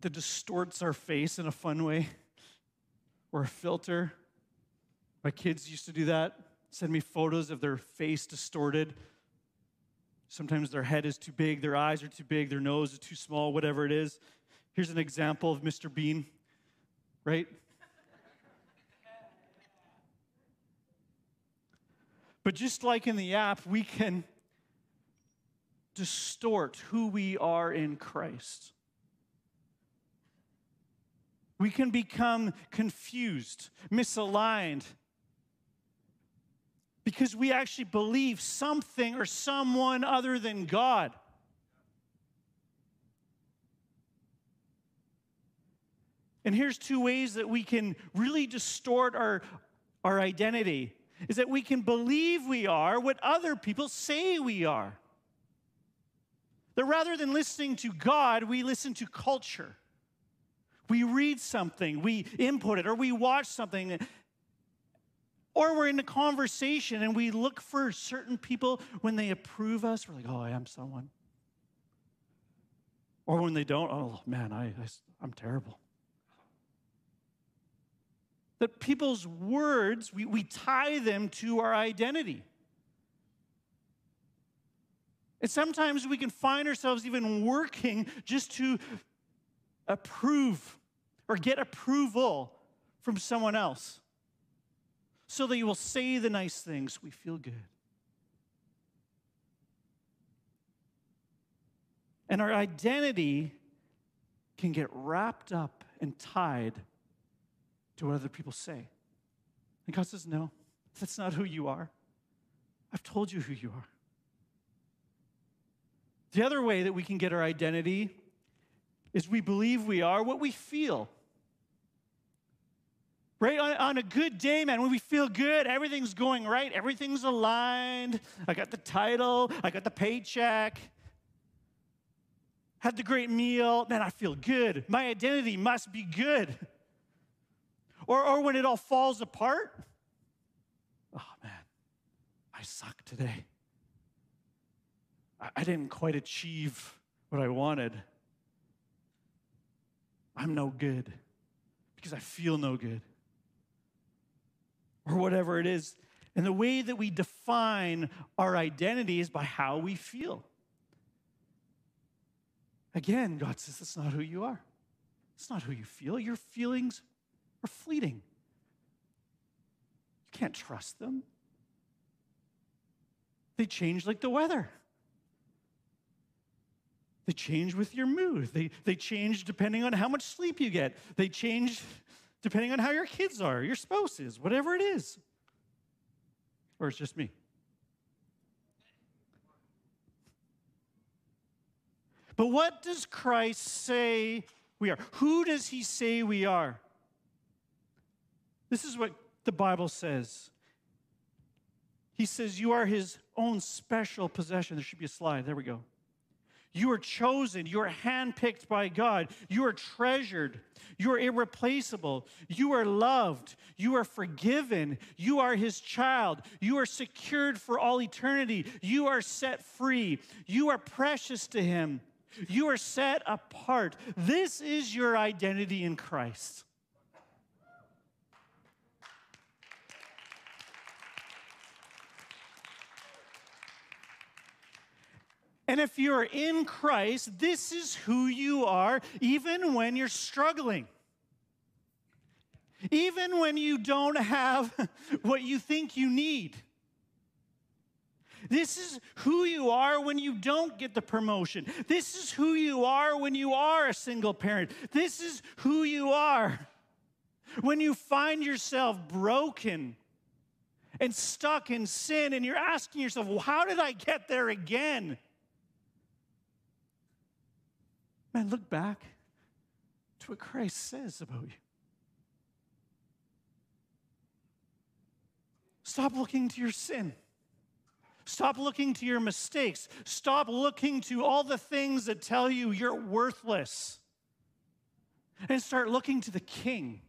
that 0.00 0.12
distorts 0.12 0.82
our 0.82 0.92
face 0.92 1.38
in 1.38 1.46
a 1.46 1.52
fun 1.52 1.84
way 1.84 2.08
or 3.30 3.42
a 3.42 3.46
filter. 3.46 4.14
My 5.24 5.30
kids 5.30 5.70
used 5.70 5.84
to 5.86 5.92
do 5.92 6.06
that, 6.06 6.36
send 6.70 6.92
me 6.92 7.00
photos 7.00 7.50
of 7.50 7.60
their 7.60 7.76
face 7.76 8.26
distorted. 8.26 8.94
Sometimes 10.28 10.70
their 10.70 10.82
head 10.82 11.06
is 11.06 11.16
too 11.16 11.32
big, 11.32 11.60
their 11.60 11.76
eyes 11.76 12.02
are 12.02 12.08
too 12.08 12.24
big, 12.24 12.50
their 12.50 12.60
nose 12.60 12.92
is 12.92 12.98
too 12.98 13.14
small, 13.14 13.52
whatever 13.52 13.84
it 13.84 13.92
is. 13.92 14.18
Here's 14.72 14.90
an 14.90 14.98
example 14.98 15.52
of 15.52 15.62
Mr. 15.62 15.92
Bean, 15.92 16.26
right? 17.24 17.46
But 22.44 22.54
just 22.54 22.82
like 22.82 23.06
in 23.06 23.16
the 23.16 23.34
app, 23.34 23.64
we 23.66 23.82
can 23.82 24.24
distort 25.94 26.82
who 26.88 27.08
we 27.08 27.36
are 27.38 27.72
in 27.72 27.96
Christ. 27.96 28.72
We 31.60 31.70
can 31.70 31.90
become 31.90 32.54
confused, 32.72 33.68
misaligned, 33.92 34.82
because 37.04 37.34
we 37.34 37.52
actually 37.52 37.84
believe 37.84 38.40
something 38.40 39.16
or 39.16 39.24
someone 39.24 40.04
other 40.04 40.38
than 40.38 40.66
God. 40.66 41.12
And 46.44 46.54
here's 46.54 46.78
two 46.78 47.00
ways 47.00 47.34
that 47.34 47.48
we 47.48 47.62
can 47.62 47.96
really 48.14 48.46
distort 48.46 49.14
our, 49.14 49.42
our 50.04 50.20
identity 50.20 50.92
is 51.28 51.36
that 51.36 51.48
we 51.48 51.62
can 51.62 51.82
believe 51.82 52.46
we 52.46 52.66
are 52.66 52.98
what 52.98 53.18
other 53.22 53.54
people 53.54 53.88
say 53.88 54.38
we 54.38 54.64
are. 54.64 54.98
That 56.74 56.84
rather 56.84 57.16
than 57.16 57.32
listening 57.32 57.76
to 57.76 57.92
God, 57.92 58.44
we 58.44 58.62
listen 58.62 58.94
to 58.94 59.06
culture. 59.06 59.76
We 60.88 61.04
read 61.04 61.40
something, 61.40 62.02
we 62.02 62.26
input 62.38 62.78
it, 62.78 62.86
or 62.86 62.94
we 62.94 63.12
watch 63.12 63.46
something, 63.46 63.98
or 65.54 65.76
we're 65.76 65.88
in 65.88 65.98
a 65.98 66.04
conversation 66.04 67.02
and 67.02 67.14
we 67.14 67.30
look 67.30 67.60
for 67.60 67.92
certain 67.92 68.38
people 68.38 68.80
when 69.00 69.16
they 69.16 69.30
approve 69.30 69.84
us. 69.84 70.08
We're 70.08 70.16
like, 70.16 70.26
oh, 70.28 70.40
I 70.40 70.50
am 70.50 70.66
someone. 70.66 71.10
Or 73.26 73.40
when 73.40 73.54
they 73.54 73.64
don't, 73.64 73.90
oh, 73.90 74.20
man, 74.26 74.52
I, 74.52 74.66
I, 74.66 74.86
I'm 75.20 75.32
terrible 75.32 75.78
that 78.62 78.78
people's 78.78 79.26
words, 79.26 80.12
we, 80.14 80.24
we 80.24 80.44
tie 80.44 81.00
them 81.00 81.28
to 81.28 81.58
our 81.58 81.74
identity. 81.74 82.44
And 85.40 85.50
sometimes 85.50 86.06
we 86.06 86.16
can 86.16 86.30
find 86.30 86.68
ourselves 86.68 87.04
even 87.04 87.44
working 87.44 88.06
just 88.24 88.52
to 88.58 88.78
approve 89.88 90.78
or 91.26 91.34
get 91.34 91.58
approval 91.58 92.52
from 93.00 93.16
someone 93.16 93.56
else 93.56 93.98
so 95.32 95.46
that 95.46 95.56
you 95.56 95.66
will 95.66 95.74
say 95.74 96.18
the 96.18 96.28
nice 96.28 96.60
things. 96.60 97.02
We 97.02 97.08
feel 97.08 97.38
good. 97.38 97.54
And 102.28 102.42
our 102.42 102.52
identity 102.52 103.54
can 104.58 104.72
get 104.72 104.88
wrapped 104.92 105.50
up 105.50 105.84
and 106.02 106.18
tied 106.18 106.74
to 107.96 108.08
what 108.08 108.16
other 108.16 108.28
people 108.28 108.52
say. 108.52 108.90
And 109.86 109.96
God 109.96 110.06
says, 110.06 110.26
No, 110.26 110.50
that's 111.00 111.16
not 111.16 111.32
who 111.32 111.44
you 111.44 111.66
are. 111.66 111.88
I've 112.92 113.02
told 113.02 113.32
you 113.32 113.40
who 113.40 113.54
you 113.54 113.70
are. 113.74 113.88
The 116.32 116.44
other 116.44 116.60
way 116.60 116.82
that 116.82 116.92
we 116.92 117.02
can 117.02 117.16
get 117.16 117.32
our 117.32 117.42
identity 117.42 118.10
is 119.14 119.30
we 119.30 119.40
believe 119.40 119.86
we 119.86 120.02
are 120.02 120.22
what 120.22 120.40
we 120.40 120.50
feel. 120.50 121.08
Right? 123.42 123.58
On, 123.58 123.72
on, 123.72 123.98
a 123.98 124.04
good 124.04 124.38
day, 124.38 124.64
man, 124.64 124.80
when 124.80 124.92
we 124.92 125.00
feel 125.00 125.28
good, 125.28 125.66
everything's 125.66 126.14
going 126.14 126.46
right, 126.46 126.70
everything's 126.72 127.24
aligned. 127.24 128.20
I 128.46 128.54
got 128.54 128.70
the 128.70 128.76
title, 128.76 129.50
I 129.64 129.70
got 129.70 129.82
the 129.82 129.90
paycheck, 129.90 130.78
had 132.78 132.96
the 132.96 133.02
great 133.02 133.30
meal. 133.30 133.84
Man, 133.90 134.00
I 134.00 134.10
feel 134.10 134.36
good. 134.36 134.84
My 134.86 135.08
identity 135.08 135.56
must 135.56 135.90
be 135.92 136.04
good. 136.04 136.56
Or, 138.06 138.22
or 138.22 138.42
when 138.42 138.54
it 138.54 138.64
all 138.64 138.76
falls 138.76 139.20
apart. 139.20 139.74
Oh 141.12 141.32
man, 141.42 141.52
I 142.54 142.62
suck 142.62 143.02
today. 143.04 143.44
I, 145.40 145.48
I 145.56 145.64
didn't 145.64 145.88
quite 145.88 146.14
achieve 146.14 146.96
what 147.30 147.42
I 147.42 147.48
wanted. 147.48 147.92
I'm 150.36 150.54
no 150.54 150.68
good 150.68 151.12
because 151.96 152.12
I 152.12 152.20
feel 152.20 152.56
no 152.56 152.76
good. 152.76 153.00
Or 155.06 155.16
whatever 155.16 155.58
it 155.58 155.66
is. 155.66 155.96
And 156.34 156.46
the 156.46 156.52
way 156.52 156.82
that 156.82 156.96
we 156.96 157.10
define 157.10 158.08
our 158.38 158.56
identity 158.56 159.20
is 159.20 159.28
by 159.28 159.44
how 159.44 159.78
we 159.78 159.94
feel. 159.94 160.44
Again, 162.94 163.38
God 163.38 163.58
says 163.58 163.78
that's 163.78 163.96
not 163.96 164.12
who 164.12 164.20
you 164.20 164.44
are. 164.44 164.60
It's 165.34 165.50
not 165.50 165.62
who 165.62 165.72
you 165.72 165.84
feel. 165.84 166.18
Your 166.18 166.36
feelings 166.36 167.02
are 167.64 167.68
fleeting. 167.68 168.22
You 170.32 170.38
can't 170.38 170.54
trust 170.54 170.98
them. 170.98 171.22
They 173.56 173.66
change 173.66 174.06
like 174.06 174.20
the 174.20 174.30
weather. 174.30 174.70
They 177.26 177.32
change 177.32 177.74
with 177.74 177.94
your 177.94 178.06
mood. 178.06 178.52
They, 178.52 178.70
they 178.84 178.96
change 178.96 179.44
depending 179.44 179.84
on 179.84 179.92
how 179.92 180.08
much 180.08 180.22
sleep 180.22 180.60
you 180.60 180.70
get. 180.70 180.96
They 181.16 181.28
change 181.28 181.80
depending 182.42 182.72
on 182.72 182.78
how 182.78 182.90
your 182.90 183.06
kids 183.06 183.40
are, 183.40 183.62
your 183.62 183.76
spouse 183.76 184.20
is, 184.20 184.38
whatever 184.38 184.74
it 184.74 184.82
is. 184.82 185.18
Or 186.80 186.88
it's 186.88 186.98
just 186.98 187.16
me. 187.16 187.30
But 192.36 192.48
what 192.48 192.82
does 192.82 193.06
Christ 193.06 193.62
say 193.62 194.44
we 194.78 194.90
are? 194.90 194.98
Who 195.12 195.44
does 195.44 195.68
he 195.68 195.82
say 195.82 196.22
we 196.22 196.44
are? 196.44 196.80
This 198.68 198.84
is 198.84 198.98
what 198.98 199.12
the 199.44 199.52
Bible 199.52 199.88
says. 199.88 200.50
He 202.14 202.26
says, 202.26 202.58
You 202.58 202.72
are 202.72 202.86
his 202.86 203.18
own 203.36 203.60
special 203.60 204.28
possession. 204.28 204.76
There 204.76 204.84
should 204.84 204.98
be 204.98 205.04
a 205.04 205.08
slide. 205.08 205.46
There 205.46 205.54
we 205.54 205.62
go. 205.62 205.80
You 206.72 206.90
are 206.92 206.98
chosen. 206.98 207.66
You 207.66 207.80
are 207.80 207.92
handpicked 208.04 208.68
by 208.68 208.88
God. 208.88 209.28
You 209.48 209.64
are 209.66 209.72
treasured. 209.72 210.60
You 210.98 211.12
are 211.12 211.18
irreplaceable. 211.18 212.26
You 212.48 212.72
are 212.72 212.84
loved. 212.84 213.56
You 213.76 213.96
are 213.96 214.04
forgiven. 214.04 214.98
You 215.16 215.40
are 215.40 215.54
his 215.54 215.80
child. 215.80 216.42
You 216.60 216.78
are 216.78 216.86
secured 216.86 217.60
for 217.60 217.78
all 217.78 218.00
eternity. 218.00 218.66
You 218.80 219.08
are 219.08 219.20
set 219.20 219.64
free. 219.64 220.18
You 220.46 220.70
are 220.70 220.78
precious 220.78 221.46
to 221.48 221.62
him. 221.62 222.00
You 222.48 222.68
are 222.68 222.76
set 222.76 223.22
apart. 223.26 223.96
This 224.16 224.60
is 224.60 224.94
your 224.94 225.16
identity 225.16 225.84
in 225.84 225.96
Christ. 225.96 226.64
And 235.72 235.80
if 235.80 235.98
you're 235.98 236.24
in 236.24 236.66
Christ, 236.66 237.38
this 237.38 237.72
is 237.72 237.94
who 237.94 238.26
you 238.26 238.66
are, 238.66 239.00
even 239.22 239.72
when 239.72 239.96
you're 239.96 240.06
struggling. 240.06 240.86
Even 242.90 243.40
when 243.40 243.56
you 243.56 243.78
don't 243.78 244.18
have 244.18 244.70
what 245.22 245.40
you 245.40 245.58
think 245.58 245.96
you 245.96 246.10
need. 246.10 246.58
This 248.50 248.76
is 248.76 249.00
who 249.14 249.44
you 249.44 249.70
are 249.70 249.98
when 249.98 250.18
you 250.18 250.34
don't 250.34 250.78
get 250.78 250.92
the 250.92 251.00
promotion. 251.00 251.64
This 251.88 252.16
is 252.16 252.30
who 252.30 252.52
you 252.52 252.84
are 252.84 253.18
when 253.18 253.34
you 253.34 253.54
are 253.54 253.88
a 253.88 253.94
single 253.94 254.34
parent. 254.34 254.72
This 254.90 255.22
is 255.22 255.42
who 255.56 255.84
you 255.84 256.10
are 256.10 256.68
when 257.62 257.80
you 257.80 257.94
find 257.94 258.44
yourself 258.44 258.98
broken 259.08 259.96
and 261.00 261.14
stuck 261.14 261.70
in 261.70 261.86
sin 261.86 262.34
and 262.34 262.44
you're 262.44 262.56
asking 262.56 263.00
yourself, 263.00 263.26
well, 263.26 263.38
how 263.38 263.64
did 263.64 263.78
I 263.78 263.92
get 263.92 264.28
there 264.28 264.50
again? 264.50 265.16
Man, 268.32 268.48
look 268.48 268.68
back 268.70 269.02
to 270.20 270.32
what 270.32 270.38
Christ 270.38 270.76
says 270.88 271.20
about 271.20 271.42
you. 271.42 271.48
Stop 275.82 276.16
looking 276.16 276.48
to 276.48 276.60
your 276.60 276.70
sin. 276.70 277.12
Stop 278.24 278.56
looking 278.56 278.94
to 278.94 279.04
your 279.04 279.20
mistakes. 279.20 279.88
Stop 280.04 280.48
looking 280.48 281.00
to 281.02 281.24
all 281.24 281.44
the 281.44 281.58
things 281.58 282.06
that 282.06 282.22
tell 282.22 282.48
you 282.48 282.70
you're 282.70 282.94
worthless. 282.94 283.98
And 285.48 285.60
start 285.60 285.90
looking 285.90 286.20
to 286.22 286.30
the 286.30 286.40
King. 286.40 287.00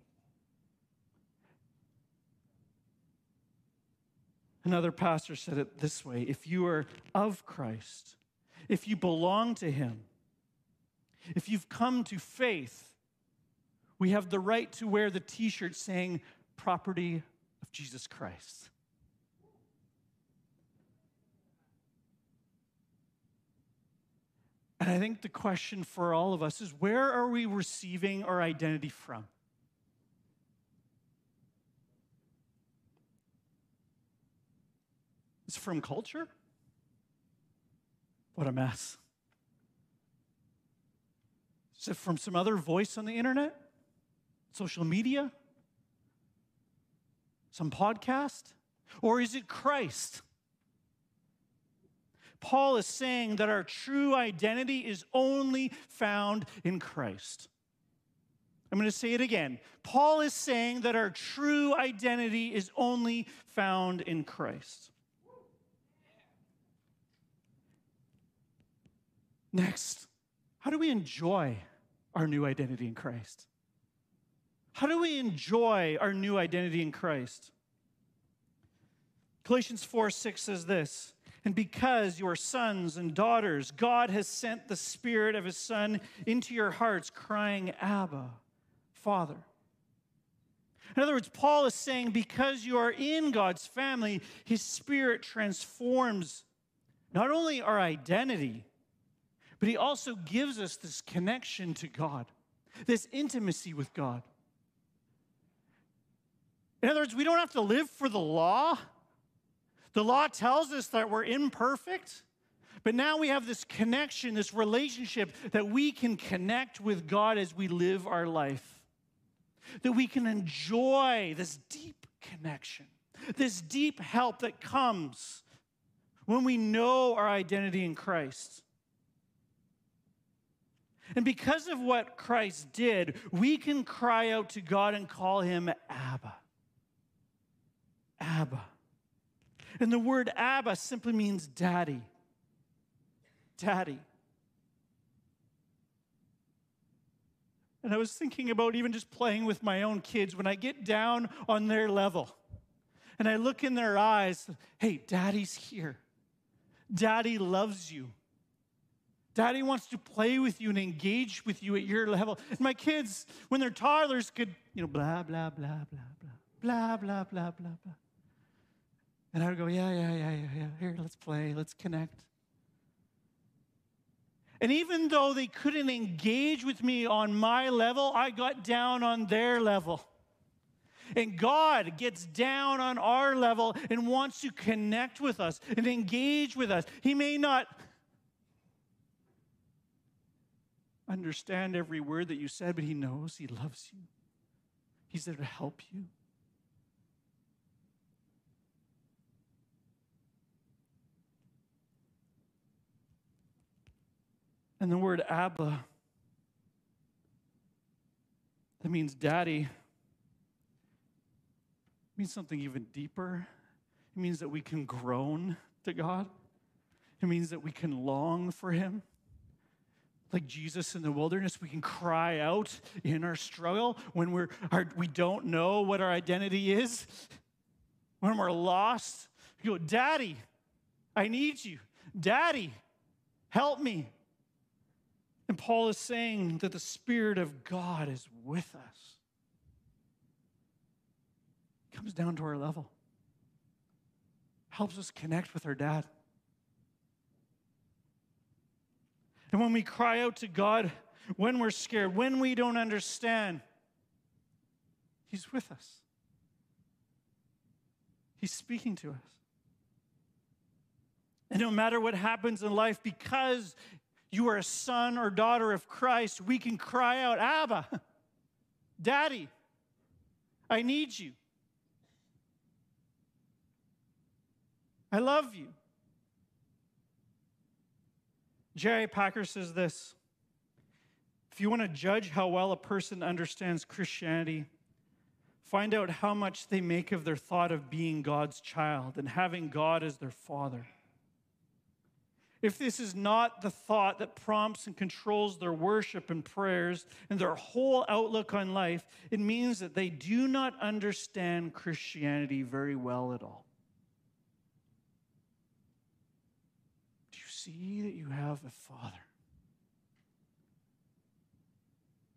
Another 4.65 4.91
pastor 4.91 5.35
said 5.35 5.57
it 5.57 5.79
this 5.79 6.03
way 6.03 6.21
if 6.23 6.47
you 6.47 6.65
are 6.65 6.85
of 7.13 7.45
Christ, 7.45 8.15
if 8.67 8.87
you 8.87 8.95
belong 8.95 9.55
to 9.55 9.71
Him, 9.71 10.01
if 11.35 11.49
you've 11.49 11.69
come 11.69 12.03
to 12.05 12.19
faith, 12.19 12.93
we 13.99 14.11
have 14.11 14.29
the 14.29 14.39
right 14.39 14.71
to 14.73 14.87
wear 14.87 15.09
the 15.09 15.19
t 15.19 15.49
shirt 15.49 15.75
saying, 15.75 16.21
property 16.57 17.23
of 17.61 17.71
Jesus 17.71 18.07
Christ. 18.07 18.69
And 24.79 24.91
I 24.91 24.99
think 24.99 25.21
the 25.21 25.29
question 25.29 25.83
for 25.85 26.13
all 26.13 26.33
of 26.33 26.43
us 26.43 26.59
is 26.59 26.73
where 26.77 27.09
are 27.09 27.29
we 27.29 27.45
receiving 27.45 28.25
our 28.25 28.41
identity 28.41 28.89
from? 28.89 29.25
Is 35.47 35.55
it 35.55 35.61
from 35.61 35.79
culture? 35.79 36.27
What 38.35 38.47
a 38.47 38.51
mess. 38.51 38.97
Is 41.83 41.89
it 41.89 41.97
from 41.97 42.15
some 42.15 42.33
other 42.33 42.55
voice 42.55 42.97
on 42.97 43.03
the 43.03 43.17
internet? 43.17 43.53
Social 44.53 44.85
media? 44.85 45.33
Some 47.51 47.69
podcast? 47.71 48.53
Or 49.01 49.19
is 49.19 49.35
it 49.35 49.49
Christ? 49.49 50.21
Paul 52.39 52.77
is 52.77 52.85
saying 52.85 53.35
that 53.35 53.49
our 53.49 53.65
true 53.65 54.15
identity 54.15 54.77
is 54.77 55.03
only 55.13 55.73
found 55.89 56.45
in 56.63 56.79
Christ. 56.79 57.49
I'm 58.71 58.79
going 58.79 58.89
to 58.89 58.97
say 58.97 59.11
it 59.13 59.19
again. 59.19 59.59
Paul 59.83 60.21
is 60.21 60.33
saying 60.33 60.81
that 60.81 60.95
our 60.95 61.09
true 61.09 61.75
identity 61.75 62.55
is 62.55 62.71
only 62.77 63.27
found 63.55 63.99
in 63.99 64.23
Christ. 64.23 64.89
Next, 69.51 70.07
how 70.59 70.71
do 70.71 70.79
we 70.79 70.89
enjoy 70.89 71.57
our 72.15 72.27
new 72.27 72.45
identity 72.45 72.87
in 72.87 72.95
Christ? 72.95 73.47
How 74.73 74.87
do 74.87 74.99
we 74.99 75.19
enjoy 75.19 75.97
our 76.01 76.13
new 76.13 76.37
identity 76.37 76.81
in 76.81 76.91
Christ? 76.91 77.51
Galatians 79.43 79.83
4 79.83 80.09
6 80.09 80.41
says 80.41 80.65
this 80.65 81.13
and 81.45 81.53
because 81.53 82.19
you 82.19 82.27
are 82.27 82.35
sons 82.35 82.95
and 82.95 83.13
daughters, 83.13 83.71
God 83.71 84.09
has 84.09 84.27
sent 84.27 84.67
the 84.67 84.75
Spirit 84.75 85.35
of 85.35 85.43
His 85.43 85.57
Son 85.57 85.99
into 86.25 86.53
your 86.53 86.71
hearts, 86.71 87.09
crying, 87.09 87.71
Abba, 87.81 88.29
Father. 88.91 89.35
In 90.95 91.03
other 91.03 91.13
words, 91.13 91.29
Paul 91.29 91.65
is 91.65 91.73
saying 91.73 92.11
because 92.11 92.65
you 92.65 92.77
are 92.77 92.91
in 92.91 93.31
God's 93.31 93.65
family, 93.65 94.21
His 94.45 94.61
Spirit 94.61 95.21
transforms 95.21 96.45
not 97.13 97.29
only 97.29 97.61
our 97.61 97.79
identity, 97.79 98.65
but 99.63 99.69
He 99.69 99.77
also 99.77 100.15
gives 100.15 100.59
us 100.59 100.75
this 100.75 100.99
connection 100.99 101.73
to 101.75 101.87
God, 101.87 102.25
this 102.85 103.07
intimacy 103.13 103.73
with 103.73 103.93
God. 103.93 104.21
In 106.81 106.89
other 106.89 106.99
words, 106.99 107.15
we 107.15 107.23
don't 107.23 107.37
have 107.37 107.53
to 107.53 107.61
live 107.61 107.89
for 107.89 108.09
the 108.09 108.19
law. 108.19 108.77
The 109.93 110.03
law 110.03 110.27
tells 110.27 110.73
us 110.73 110.87
that 110.87 111.09
we're 111.09 111.23
imperfect, 111.23 112.23
but 112.83 112.93
now 112.93 113.17
we 113.17 113.29
have 113.29 113.47
this 113.47 113.63
connection, 113.63 114.35
this 114.35 114.53
relationship 114.53 115.31
that 115.53 115.65
we 115.65 115.93
can 115.93 116.17
connect 116.17 116.81
with 116.81 117.07
God 117.07 117.37
as 117.37 117.55
we 117.55 117.69
live 117.69 118.05
our 118.05 118.27
life. 118.27 118.81
That 119.83 119.93
we 119.93 120.07
can 120.07 120.27
enjoy 120.27 121.35
this 121.37 121.57
deep 121.69 122.05
connection, 122.21 122.87
this 123.37 123.61
deep 123.61 124.01
help 124.01 124.39
that 124.39 124.59
comes 124.59 125.43
when 126.25 126.43
we 126.43 126.57
know 126.57 127.15
our 127.15 127.29
identity 127.29 127.85
in 127.85 127.95
Christ. 127.95 128.62
And 131.15 131.25
because 131.25 131.67
of 131.67 131.79
what 131.79 132.17
Christ 132.17 132.71
did, 132.73 133.15
we 133.31 133.57
can 133.57 133.83
cry 133.83 134.31
out 134.31 134.49
to 134.51 134.61
God 134.61 134.93
and 134.93 135.07
call 135.07 135.41
him 135.41 135.69
Abba. 135.89 136.33
Abba. 138.19 138.61
And 139.79 139.91
the 139.91 139.99
word 139.99 140.31
Abba 140.35 140.75
simply 140.75 141.13
means 141.13 141.47
daddy. 141.47 142.01
Daddy. 143.57 143.99
And 147.83 147.93
I 147.93 147.97
was 147.97 148.13
thinking 148.13 148.49
about 148.49 148.75
even 148.75 148.93
just 148.93 149.11
playing 149.11 149.43
with 149.43 149.61
my 149.61 149.83
own 149.83 149.99
kids 149.99 150.35
when 150.35 150.47
I 150.47 150.55
get 150.55 150.85
down 150.85 151.29
on 151.49 151.67
their 151.67 151.89
level 151.89 152.33
and 153.19 153.27
I 153.27 153.35
look 153.35 153.63
in 153.63 153.75
their 153.75 153.97
eyes, 153.97 154.49
hey, 154.79 155.01
daddy's 155.05 155.53
here. 155.53 155.97
Daddy 156.93 157.37
loves 157.37 157.91
you. 157.91 158.11
Daddy 159.33 159.63
wants 159.63 159.87
to 159.87 159.97
play 159.97 160.37
with 160.39 160.61
you 160.61 160.69
and 160.69 160.77
engage 160.77 161.45
with 161.45 161.63
you 161.63 161.75
at 161.75 161.83
your 161.83 162.07
level. 162.07 162.37
And 162.49 162.59
my 162.59 162.73
kids, 162.73 163.25
when 163.49 163.59
they're 163.59 163.71
toddlers, 163.71 164.29
could, 164.29 164.53
you 164.73 164.81
know, 164.81 164.87
blah, 164.87 165.23
blah, 165.23 165.49
blah, 165.49 165.67
blah, 165.91 165.99
blah, 166.21 166.97
blah, 166.97 166.97
blah, 166.97 167.23
blah, 167.23 167.51
blah, 167.51 167.71
blah. 167.83 167.93
And 169.33 169.43
I 169.43 169.47
would 169.47 169.57
go, 169.57 169.65
yeah, 169.65 169.91
yeah, 169.91 170.13
yeah, 170.13 170.31
yeah, 170.31 170.47
yeah. 170.55 170.67
Here, 170.79 170.95
let's 170.99 171.15
play, 171.15 171.53
let's 171.55 171.73
connect. 171.73 172.23
And 174.61 174.71
even 174.71 175.07
though 175.07 175.33
they 175.33 175.47
couldn't 175.47 175.89
engage 175.89 176.63
with 176.63 176.83
me 176.83 177.05
on 177.05 177.33
my 177.33 177.69
level, 177.69 178.11
I 178.15 178.29
got 178.29 178.63
down 178.63 179.03
on 179.03 179.25
their 179.25 179.59
level. 179.59 180.05
And 181.15 181.37
God 181.37 181.97
gets 181.97 182.25
down 182.25 182.79
on 182.79 182.97
our 182.97 183.35
level 183.35 183.75
and 183.89 184.07
wants 184.07 184.41
to 184.41 184.51
connect 184.51 185.19
with 185.19 185.39
us 185.39 185.59
and 185.75 185.85
engage 185.85 186.55
with 186.55 186.71
us. 186.71 186.85
He 187.01 187.13
may 187.13 187.37
not 187.37 187.67
understand 191.09 191.75
every 191.75 191.99
word 191.99 192.27
that 192.29 192.35
you 192.35 192.47
said, 192.47 192.75
but 192.75 192.83
He 192.83 192.93
knows 192.93 193.37
He 193.37 193.47
loves 193.47 193.89
you. 193.91 193.99
He's 195.07 195.25
there 195.25 195.35
to 195.35 195.43
help 195.43 195.81
you. 195.91 196.05
And 204.79 204.91
the 204.91 204.97
word 204.97 205.23
Abba, 205.29 205.85
that 208.81 208.89
means 208.89 209.13
daddy, 209.13 209.69
means 212.17 212.33
something 212.33 212.59
even 212.59 212.87
deeper. 212.93 213.47
It 214.15 214.19
means 214.19 214.39
that 214.39 214.49
we 214.49 214.61
can 214.61 214.85
groan 214.85 215.57
to 215.85 215.93
God. 215.93 216.27
It 217.21 217.27
means 217.27 217.49
that 217.49 217.63
we 217.63 217.71
can 217.71 218.05
long 218.05 218.51
for 218.51 218.71
Him. 218.71 219.03
Like 220.33 220.47
Jesus 220.47 220.95
in 220.95 221.03
the 221.03 221.11
wilderness, 221.11 221.61
we 221.61 221.69
can 221.69 221.79
cry 221.79 222.39
out 222.39 222.79
in 223.03 223.23
our 223.23 223.35
struggle 223.35 223.99
when 224.13 224.31
we're, 224.31 224.49
our, 224.71 224.87
we 224.97 225.07
don't 225.07 225.45
know 225.45 225.81
what 225.81 226.01
our 226.01 226.11
identity 226.11 226.73
is, 226.73 227.05
when 228.19 228.35
we're 228.37 228.51
lost. 228.51 229.27
We 229.63 229.69
go, 229.69 229.77
Daddy, 229.77 230.37
I 231.15 231.27
need 231.27 231.63
you. 231.63 231.77
Daddy, 232.19 232.73
help 233.49 233.79
me. 233.79 234.09
And 235.47 235.55
Paul 235.55 235.89
is 235.89 235.99
saying 235.99 236.57
that 236.59 236.71
the 236.71 236.79
Spirit 236.79 237.37
of 237.37 237.63
God 237.63 238.09
is 238.09 238.27
with 238.43 238.73
us. 238.73 239.17
Comes 241.91 242.13
down 242.13 242.35
to 242.37 242.43
our 242.43 242.57
level, 242.57 242.89
helps 244.69 244.97
us 244.97 245.11
connect 245.11 245.53
with 245.53 245.67
our 245.67 245.75
dad. 245.75 246.05
And 249.53 249.61
when 249.61 249.71
we 249.71 249.83
cry 249.83 250.21
out 250.21 250.37
to 250.37 250.47
God, 250.47 250.91
when 251.37 251.59
we're 251.59 251.69
scared, 251.69 252.15
when 252.15 252.39
we 252.39 252.55
don't 252.55 252.75
understand, 252.75 253.61
He's 255.27 255.53
with 255.53 255.71
us. 255.71 255.87
He's 258.41 258.51
speaking 258.51 258.95
to 258.97 259.11
us. 259.11 259.15
And 261.51 261.61
no 261.61 261.69
matter 261.69 262.01
what 262.01 262.15
happens 262.15 262.63
in 262.63 262.73
life, 262.73 263.01
because 263.03 263.75
you 264.31 264.49
are 264.49 264.57
a 264.57 264.63
son 264.63 265.19
or 265.19 265.29
daughter 265.29 265.71
of 265.71 265.87
Christ, 265.87 266.41
we 266.41 266.57
can 266.57 266.75
cry 266.75 267.21
out, 267.21 267.37
Abba, 267.37 268.01
Daddy, 268.99 269.49
I 270.67 270.81
need 270.81 271.17
you. 271.17 271.33
I 275.11 275.19
love 275.19 275.53
you. 275.53 275.67
J.I. 278.75 279.05
Packer 279.07 279.45
says 279.45 279.73
this 279.73 280.15
If 281.51 281.61
you 281.61 281.69
want 281.69 281.81
to 281.81 281.87
judge 281.87 282.29
how 282.29 282.47
well 282.47 282.71
a 282.71 282.77
person 282.77 283.23
understands 283.23 283.85
Christianity, 283.85 284.65
find 285.63 285.93
out 285.93 286.09
how 286.09 286.33
much 286.33 286.67
they 286.67 286.81
make 286.81 287.11
of 287.11 287.23
their 287.23 287.35
thought 287.35 287.71
of 287.71 287.89
being 287.89 288.21
God's 288.21 288.59
child 288.59 289.17
and 289.17 289.29
having 289.29 289.69
God 289.69 290.03
as 290.03 290.17
their 290.17 290.31
father. 290.31 290.85
If 292.63 292.77
this 292.77 293.01
is 293.01 293.13
not 293.13 293.61
the 293.61 293.69
thought 293.69 294.19
that 294.19 294.35
prompts 294.35 294.87
and 294.87 294.95
controls 294.95 295.59
their 295.59 295.73
worship 295.73 296.29
and 296.29 296.45
prayers 296.45 297.05
and 297.29 297.37
their 297.37 297.55
whole 297.55 298.05
outlook 298.07 298.53
on 298.53 298.73
life, 298.73 299.05
it 299.31 299.41
means 299.41 299.79
that 299.79 299.93
they 299.93 300.07
do 300.07 300.47
not 300.47 300.73
understand 300.79 301.73
Christianity 301.73 302.61
very 302.61 302.95
well 302.95 303.33
at 303.33 303.43
all. 303.43 303.65
Do 307.33 307.39
you 307.39 307.45
see 307.63 308.01
that 308.01 308.13
you 308.13 308.29
have 308.29 308.63
a 308.65 308.71
father? 308.71 309.25